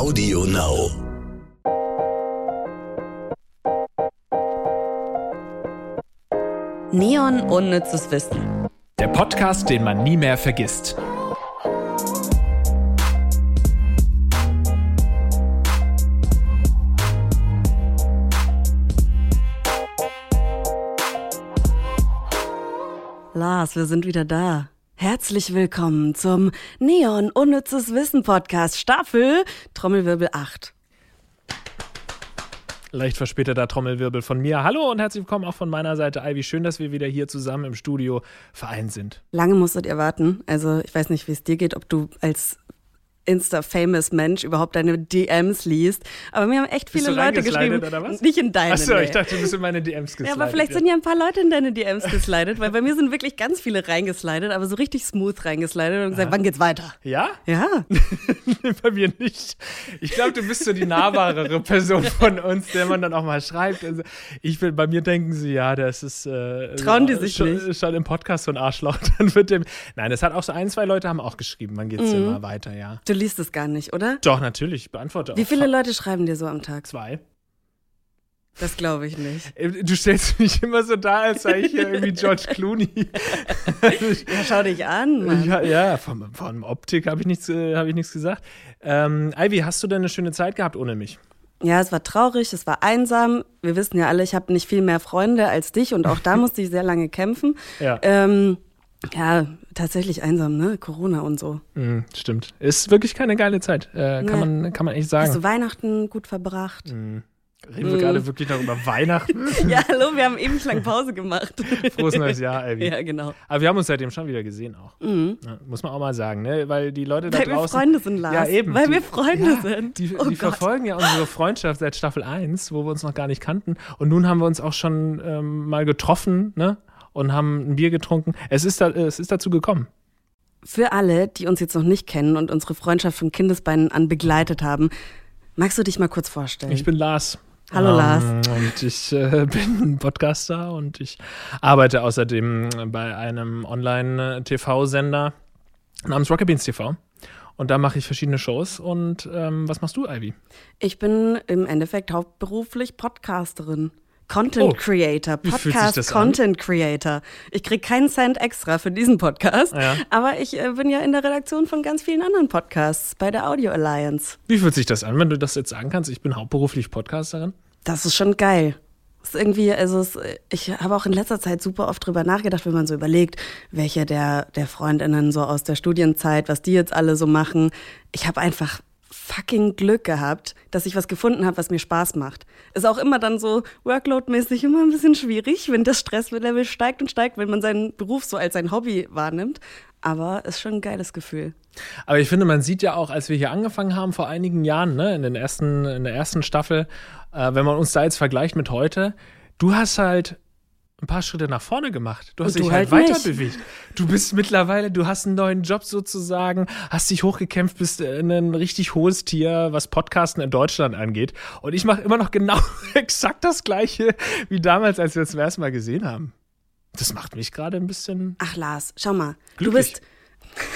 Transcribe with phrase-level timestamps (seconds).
[0.00, 0.90] Audio Now.
[6.90, 8.66] Neon Unnützes Wissen.
[8.98, 10.96] Der Podcast, den man nie mehr vergisst.
[23.34, 24.70] Lars, wir sind wieder da.
[25.02, 30.74] Herzlich willkommen zum Neon Unnützes Wissen Podcast Staffel Trommelwirbel 8.
[32.90, 34.62] Leicht verspäteter Trommelwirbel von mir.
[34.62, 36.42] Hallo und herzlich willkommen auch von meiner Seite, Ivy.
[36.42, 38.20] Schön, dass wir wieder hier zusammen im Studio
[38.52, 39.22] vereint sind.
[39.32, 40.42] Lange musstet ihr warten.
[40.44, 42.58] Also ich weiß nicht, wie es dir geht, ob du als
[43.30, 46.02] Insta-famous Mensch überhaupt deine DMs liest.
[46.32, 47.78] Aber mir haben echt viele Leute geschrieben.
[47.82, 48.20] oder was?
[48.20, 48.74] Nicht in deine.
[48.74, 49.04] Achso, nee.
[49.04, 50.36] ich dachte, du bist in meine DMs geslidet.
[50.36, 52.94] Ja, aber vielleicht sind ja ein paar Leute in deine DMs geslidet, weil bei mir
[52.94, 56.94] sind wirklich ganz viele reingeslidet, aber so richtig smooth reingeslidet und gesagt, wann geht's weiter?
[57.02, 57.28] Ja?
[57.46, 57.66] Ja.
[58.82, 59.56] Bei mir nicht.
[60.00, 63.40] Ich glaube, du bist so die nahbarere Person von uns, der man dann auch mal
[63.40, 63.84] schreibt.
[63.84, 64.02] Also
[64.42, 67.78] ich bin, bei mir denken sie, ja, das ist äh, Trauen die sich schon, nicht?
[67.78, 68.98] schon im Podcast so ein Arschloch.
[69.18, 69.64] Dann wird dem.
[69.96, 71.90] Nein, das hat auch so ein, zwei Leute haben auch geschrieben, wann Mhm.
[71.90, 73.00] geht's denn mal weiter, ja.
[73.06, 74.18] Du liest es gar nicht, oder?
[74.22, 75.46] Doch, natürlich, ich beantworte Wie auch.
[75.46, 76.86] viele Leute schreiben dir so am Tag?
[76.86, 77.20] Zwei.
[78.58, 79.56] Das glaube ich nicht.
[79.56, 82.88] Äh, Du stellst mich immer so dar, als sei ich hier irgendwie George Clooney.
[83.82, 85.44] Ja, schau dich an, Mann.
[85.44, 88.44] ja, ja, von, von Optik habe ich, nichts, äh, hab ich nichts gesagt.
[88.80, 91.18] Ähm, Ivy, hast du denn eine schöne Zeit gehabt ohne mich?
[91.62, 93.44] Ja, es war traurig, es war einsam.
[93.62, 96.36] Wir wissen ja alle, ich habe nicht viel mehr Freunde als dich und auch da
[96.38, 97.56] musste ich sehr lange kämpfen.
[97.78, 97.98] Ja.
[98.02, 98.56] Ähm,
[99.14, 100.76] ja, tatsächlich einsam, ne?
[100.78, 101.60] Corona und so.
[101.74, 102.50] Mhm, stimmt.
[102.58, 104.60] Ist wirklich keine geile Zeit, äh, kann, Nee.
[104.62, 105.32] man, kann man echt Hast sagen.
[105.34, 106.92] du Weihnachten gut verbracht?
[106.92, 107.22] Mhm.
[107.76, 109.46] Reden wir gerade wirklich noch über Weihnachten?
[109.68, 111.52] Ja, hallo, wir haben ewig lang Pause gemacht.
[111.98, 112.88] Frohes neues Jahr, Ivy.
[112.88, 113.34] ja, genau.
[113.48, 114.98] Aber wir haben uns seitdem schon wieder gesehen auch.
[114.98, 115.36] Mhm.
[115.44, 116.70] Ja, muss man auch mal sagen, ne?
[116.70, 117.78] Weil die Leute da Weil wir draußen.
[117.78, 118.34] Freunde sind, Lars.
[118.34, 118.72] Ja, eben.
[118.72, 119.98] Weil die, wir Freunde ja, sind.
[119.98, 123.26] Die, Oh die verfolgen ja unsere Freundschaft seit Staffel 1, wo wir uns noch gar
[123.26, 123.76] nicht kannten.
[123.98, 126.78] Und nun haben wir uns auch schon ähm, mal getroffen, ne?
[127.12, 128.34] Und haben ein Bier getrunken.
[128.50, 129.88] Es ist, da, es ist dazu gekommen.
[130.62, 134.62] Für alle, die uns jetzt noch nicht kennen und unsere Freundschaft von Kindesbeinen an begleitet
[134.62, 134.90] haben,
[135.56, 136.72] magst du dich mal kurz vorstellen?
[136.72, 137.38] Ich bin Lars.
[137.72, 138.24] Hallo, Lars.
[138.48, 141.18] Und ich äh, bin Podcaster und ich
[141.60, 145.32] arbeite außerdem bei einem Online-TV-Sender
[146.04, 146.96] namens Rocket Beans TV.
[147.56, 148.80] Und da mache ich verschiedene Shows.
[148.80, 150.34] Und ähm, was machst du, Ivy?
[150.78, 153.92] Ich bin im Endeffekt hauptberuflich Podcasterin.
[154.30, 156.22] Content Oh, Creator, Podcast das an?
[156.22, 157.20] Content Creator.
[157.50, 159.96] Ich krieg keinen Cent extra für diesen Podcast, Ja.
[160.08, 163.48] aber ich äh, bin ja in der Redaktion von ganz vielen anderen Podcasts bei der
[163.50, 164.36] Audio Alliance.
[164.46, 166.08] Wie fühlt sich das an, wenn du das jetzt sagen kannst?
[166.08, 167.52] Ich bin hauptberuflich Podcasterin.
[167.84, 168.76] Das ist schon geil.
[169.22, 170.18] Ist irgendwie, also es,
[170.50, 173.36] ich habe auch in letzter Zeit super oft drüber nachgedacht, wenn man so überlegt,
[173.70, 177.70] welche der, der Freundinnen so aus der Studienzeit, was die jetzt alle so machen.
[178.12, 178.80] Ich habe einfach
[179.30, 182.46] fucking Glück gehabt, dass ich was gefunden habe, was mir Spaß macht.
[182.74, 187.10] Ist auch immer dann so workloadmäßig immer ein bisschen schwierig, wenn das Stresslevel steigt und
[187.10, 189.60] steigt, wenn man seinen Beruf so als sein Hobby wahrnimmt.
[190.02, 191.54] Aber ist schon ein geiles Gefühl.
[192.06, 194.96] Aber ich finde, man sieht ja auch, als wir hier angefangen haben vor einigen Jahren,
[194.96, 196.86] ne, in, den ersten, in der ersten Staffel,
[197.32, 199.14] äh, wenn man uns da jetzt vergleicht mit heute,
[199.58, 200.38] du hast halt
[201.02, 202.32] ein paar Schritte nach vorne gemacht.
[202.36, 203.24] Du hast Und dich du halt, halt weiter nicht.
[203.24, 203.58] bewegt.
[203.94, 208.54] Du bist mittlerweile, du hast einen neuen Job sozusagen, hast dich hochgekämpft, bist äh, ein
[208.54, 211.32] richtig hohes Tier, was Podcasten in Deutschland angeht.
[211.62, 212.58] Und ich mache immer noch genau
[212.94, 214.14] exakt das Gleiche
[214.48, 216.32] wie damals, als wir uns zum ersten Mal gesehen haben.
[216.92, 219.36] Das macht mich gerade ein bisschen, Ach Lars, schau mal.
[219.56, 219.94] Glücklich.
[219.94, 220.02] Du bist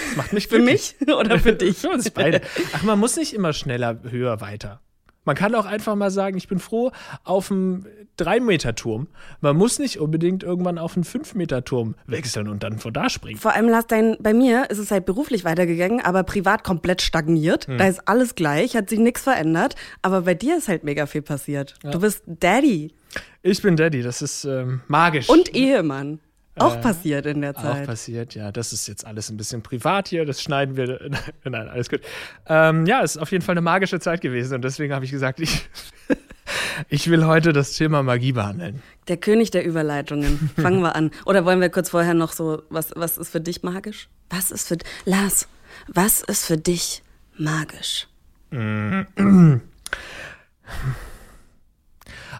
[0.08, 0.94] das macht mich für glücklich.
[1.00, 1.78] mich oder für dich?
[1.78, 2.41] Für uns beide.
[2.74, 4.80] Ach, man muss nicht immer schneller, höher, weiter.
[5.24, 6.92] Man kann auch einfach mal sagen, ich bin froh
[7.24, 7.86] auf einen
[8.18, 9.08] 3-Meter-Turm.
[9.40, 13.38] Man muss nicht unbedingt irgendwann auf einen 5-Meter-Turm wechseln und dann von da springen.
[13.38, 17.66] Vor allem, Lars, dein, bei mir ist es halt beruflich weitergegangen, aber privat komplett stagniert.
[17.66, 17.78] Hm.
[17.78, 19.74] Da ist alles gleich, hat sich nichts verändert.
[20.02, 21.74] Aber bei dir ist halt mega viel passiert.
[21.82, 22.92] Du bist Daddy
[23.42, 25.28] Ich bin Daddy, das ist ähm, magisch.
[25.28, 26.20] und Ehemann.
[26.56, 27.87] Auch Äh, passiert in der Auch Zeit.
[27.87, 28.53] passiert, ja.
[28.53, 31.00] Das ist jetzt alles ein bisschen privat hier, das schneiden wir.
[31.44, 32.00] Nein, alles gut.
[32.47, 35.10] Ähm, ja, es ist auf jeden Fall eine magische Zeit gewesen und deswegen habe ich
[35.10, 35.68] gesagt, ich,
[36.89, 38.83] ich will heute das Thema Magie behandeln.
[39.09, 40.51] Der König der Überleitungen.
[40.56, 41.10] Fangen wir an.
[41.27, 44.09] Oder wollen wir kurz vorher noch so, was, was ist für dich magisch?
[44.30, 45.48] Was ist für, Lars,
[45.89, 47.03] was ist für dich
[47.36, 48.06] magisch?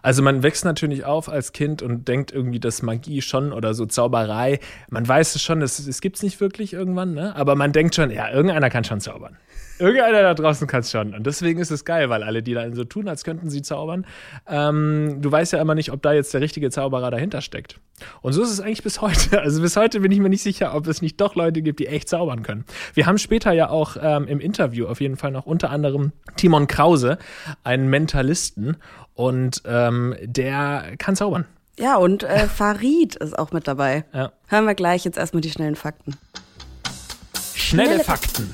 [0.05, 3.87] Also man wächst natürlich auf als Kind und denkt irgendwie, dass Magie schon oder so
[3.87, 7.35] Zauberei, man weiß es schon, es, es gibt es nicht wirklich irgendwann, ne?
[7.35, 9.35] aber man denkt schon, ja, irgendeiner kann schon zaubern.
[9.77, 11.13] Irgendeiner da draußen kann es schon.
[11.13, 14.05] Und deswegen ist es geil, weil alle, die dann so tun, als könnten sie zaubern,
[14.47, 17.79] ähm, du weißt ja immer nicht, ob da jetzt der richtige Zauberer dahinter steckt.
[18.21, 19.41] Und so ist es eigentlich bis heute.
[19.45, 21.87] Also bis heute bin ich mir nicht sicher, ob es nicht doch Leute gibt, die
[21.87, 22.63] echt zaubern können.
[22.93, 26.67] Wir haben später ja auch ähm, im Interview auf jeden Fall noch unter anderem Timon
[26.67, 27.17] Krause,
[27.63, 28.77] einen Mentalisten.
[29.15, 31.45] Und ähm, der kann zaubern.
[31.79, 34.05] Ja, und äh, Farid ist auch mit dabei.
[34.13, 34.31] Ja.
[34.47, 36.15] Hören wir gleich jetzt erstmal die schnellen Fakten.
[37.55, 38.53] Schnelle, Schnelle Fakten.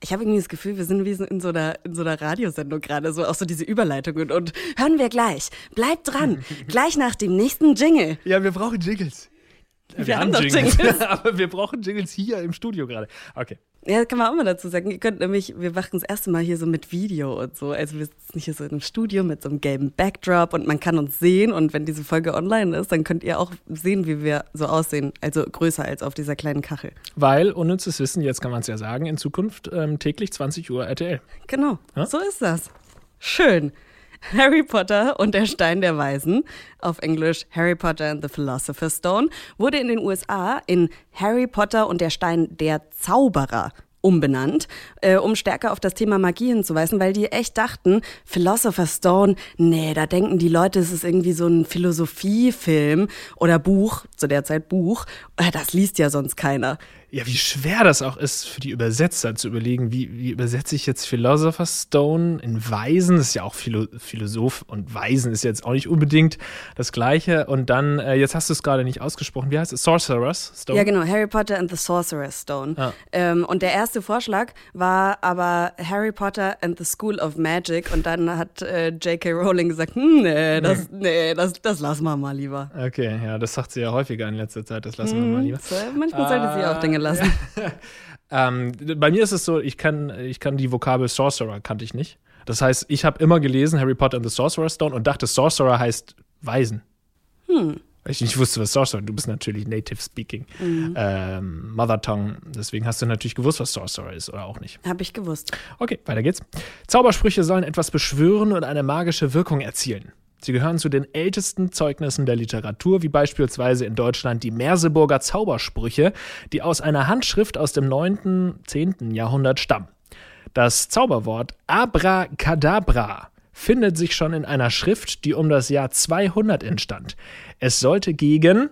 [0.00, 2.20] Ich habe irgendwie das Gefühl, wir sind wie so in so einer, in so einer
[2.20, 4.32] Radiosendung gerade, so auch so diese Überleitungen.
[4.32, 5.50] Und hören wir gleich.
[5.74, 6.44] Bleibt dran.
[6.68, 8.18] gleich nach dem nächsten Jingle.
[8.24, 9.28] Ja, wir brauchen Jingles.
[9.96, 11.00] Wir haben doch Jingles.
[11.00, 13.08] aber wir brauchen Jingles hier im Studio gerade.
[13.34, 13.58] Okay.
[13.84, 14.90] Ja, das kann man auch mal dazu sagen.
[14.92, 17.72] Ihr könnt nämlich, wir machen das erste Mal hier so mit Video und so.
[17.72, 20.78] Also wir sitzen hier so in einem Studio mit so einem gelben Backdrop und man
[20.78, 21.52] kann uns sehen.
[21.52, 25.12] Und wenn diese Folge online ist, dann könnt ihr auch sehen, wie wir so aussehen.
[25.20, 26.92] Also größer als auf dieser kleinen Kachel.
[27.16, 30.86] Weil, unnützes Wissen, jetzt kann man es ja sagen, in Zukunft ähm, täglich 20 Uhr
[30.86, 31.20] RTL.
[31.48, 32.06] Genau, Ja?
[32.06, 32.70] so ist das.
[33.18, 33.72] Schön.
[34.36, 36.44] Harry Potter und der Stein der Weisen,
[36.78, 39.28] auf Englisch Harry Potter and the Philosopher's Stone,
[39.58, 43.72] wurde in den USA in Harry Potter und der Stein der Zauberer
[44.02, 44.68] umbenannt,
[45.00, 49.94] äh, um stärker auf das Thema Magie hinzuweisen, weil die echt dachten, Philosopher's Stone, nee,
[49.94, 54.68] da denken die Leute, es ist irgendwie so ein Philosophiefilm oder Buch, zu der Zeit
[54.68, 56.78] Buch, äh, das liest ja sonst keiner.
[57.14, 60.86] Ja, wie schwer das auch ist für die Übersetzer zu überlegen, wie, wie übersetze ich
[60.86, 63.18] jetzt Philosopher's Stone in Weisen?
[63.18, 66.38] Das ist ja auch Philo Philosoph und Weisen ist jetzt auch nicht unbedingt
[66.74, 67.44] das Gleiche.
[67.48, 69.82] Und dann, äh, jetzt hast du es gerade nicht ausgesprochen, wie heißt es?
[69.82, 70.78] Sorcerer's Stone?
[70.78, 72.76] Ja, genau, Harry Potter and the Sorcerer's Stone.
[72.78, 72.94] Ah.
[73.12, 77.92] Ähm, und der erste Vorschlag war aber Harry Potter and the School of Magic.
[77.92, 79.32] Und dann hat äh, J.K.
[79.32, 82.70] Rowling gesagt, hm, nee, das, nee, das, das lassen wir mal lieber.
[82.74, 85.58] Okay, ja, das sagt sie ja häufiger in letzter Zeit, das lassen wir mal lieber.
[85.62, 87.30] So, manchmal sollte sie auch Dinge lassen.
[88.34, 91.92] Ähm, bei mir ist es so, ich kann, ich kann die Vokabel Sorcerer kannte ich
[91.92, 92.18] nicht.
[92.46, 95.78] Das heißt, ich habe immer gelesen Harry Potter and the Sorcerer's Stone und dachte, Sorcerer
[95.78, 96.82] heißt Weisen.
[98.04, 100.46] Weil ich nicht wusste, was Sorcerer Du bist natürlich native speaking,
[100.96, 102.38] ähm, Mother Tongue.
[102.46, 104.80] Deswegen hast du natürlich gewusst, was Sorcerer ist oder auch nicht.
[104.84, 105.52] Habe ich gewusst.
[105.78, 106.40] Okay, weiter geht's.
[106.86, 110.12] Zaubersprüche sollen etwas beschwören und eine magische Wirkung erzielen.
[110.44, 116.12] Sie gehören zu den ältesten Zeugnissen der Literatur, wie beispielsweise in Deutschland die Merseburger Zaubersprüche,
[116.52, 119.12] die aus einer Handschrift aus dem 9., 10.
[119.12, 119.86] Jahrhundert stammen.
[120.52, 127.16] Das Zauberwort Abracadabra findet sich schon in einer Schrift, die um das Jahr 200 entstand.
[127.60, 128.68] Es sollte gegen,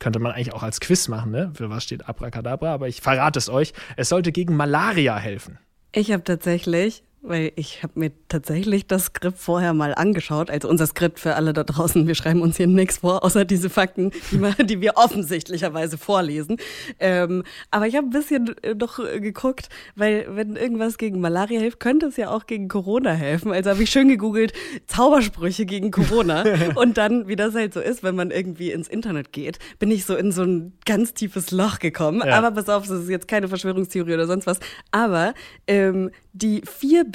[0.00, 1.52] könnte man eigentlich auch als Quiz machen, ne?
[1.54, 5.58] Für was steht Abracadabra, aber ich verrate es euch, es sollte gegen Malaria helfen.
[5.92, 10.50] Ich habe tatsächlich, weil ich habe mir tatsächlich das Skript vorher mal angeschaut.
[10.50, 12.06] Also unser Skript für alle da draußen.
[12.06, 16.58] Wir schreiben uns hier nichts vor, außer diese Fakten, die, wir, die wir offensichtlicherweise vorlesen.
[17.00, 21.60] Ähm, aber ich habe ein bisschen äh, noch äh, geguckt, weil wenn irgendwas gegen Malaria
[21.60, 23.52] hilft, könnte es ja auch gegen Corona helfen.
[23.52, 24.52] Also habe ich schön gegoogelt,
[24.86, 26.44] Zaubersprüche gegen Corona.
[26.74, 30.04] Und dann, wie das halt so ist, wenn man irgendwie ins Internet geht, bin ich
[30.04, 32.22] so in so ein ganz tiefes Loch gekommen.
[32.24, 32.36] Ja.
[32.36, 34.60] Aber pass auf, das ist jetzt keine Verschwörungstheorie oder sonst was.
[34.90, 35.32] Aber
[35.66, 36.62] ähm, die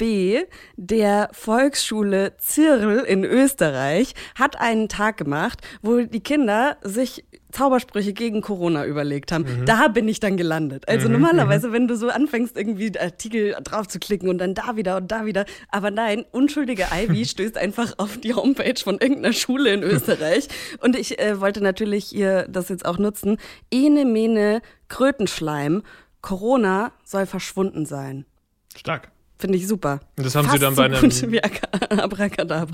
[0.00, 8.12] 4b der Volksschule Zirl in Österreich hat einen Tag gemacht, wo die Kinder sich Zaubersprüche
[8.12, 9.44] gegen Corona überlegt haben.
[9.66, 10.88] Da bin ich dann gelandet.
[10.88, 14.96] Also normalerweise, wenn du so anfängst, irgendwie Artikel drauf zu klicken und dann da wieder
[14.96, 15.44] und da wieder.
[15.68, 20.48] Aber nein, unschuldige Ivy stößt einfach auf die Homepage von irgendeiner Schule in Österreich.
[20.80, 23.38] Und ich äh, wollte natürlich ihr das jetzt auch nutzen.
[23.70, 25.82] Ene, mene, Krötenschleim.
[26.20, 28.26] Corona soll verschwunden sein.
[28.76, 29.10] Stark.
[29.40, 30.00] Finde ich super.
[30.18, 31.00] Und das haben sie Fast dann so bei einem-.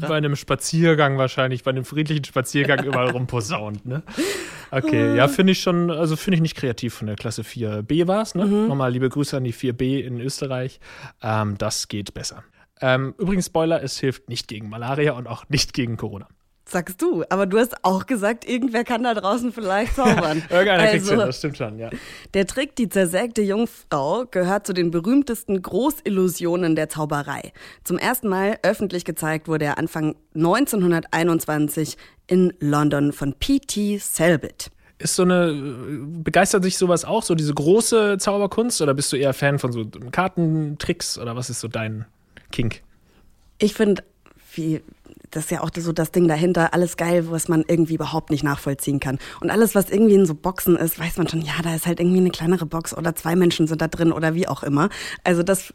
[0.08, 4.02] Bei einem Spaziergang wahrscheinlich, bei einem friedlichen Spaziergang überall rumposaunt, ne?
[4.72, 8.22] Okay, ja, finde ich schon, also finde ich nicht kreativ von der Klasse 4b war
[8.22, 8.44] es, ne?
[8.44, 10.80] Nochmal liebe Grüße an die 4b in Österreich.
[11.22, 12.42] Ähm, das geht besser.
[12.80, 16.26] Ähm, übrigens, Spoiler, es hilft nicht gegen Malaria und auch nicht gegen Corona.
[16.68, 17.24] Sagst du.
[17.30, 20.42] Aber du hast auch gesagt, irgendwer kann da draußen vielleicht zaubern.
[20.50, 21.90] Irgendeiner kriegt's hin, also, das stimmt schon, ja.
[22.34, 27.52] der Trick, die zersägte Jungfrau, gehört zu den berühmtesten Großillusionen der Zauberei.
[27.84, 31.96] Zum ersten Mal öffentlich gezeigt wurde er Anfang 1921
[32.26, 33.98] in London von P.T.
[33.98, 34.72] Selbit.
[34.98, 35.52] Ist so eine,
[36.24, 39.84] begeistert sich sowas auch, so diese große Zauberkunst oder bist du eher Fan von so
[40.10, 42.06] Kartentricks oder was ist so dein
[42.50, 42.82] Kink?
[43.58, 44.02] Ich finde,
[44.54, 44.80] wie
[45.30, 48.44] das ist ja auch so das Ding dahinter, alles geil, was man irgendwie überhaupt nicht
[48.44, 49.18] nachvollziehen kann.
[49.40, 52.00] Und alles, was irgendwie in so Boxen ist, weiß man schon, ja, da ist halt
[52.00, 54.88] irgendwie eine kleinere Box oder zwei Menschen sind da drin oder wie auch immer.
[55.24, 55.72] Also das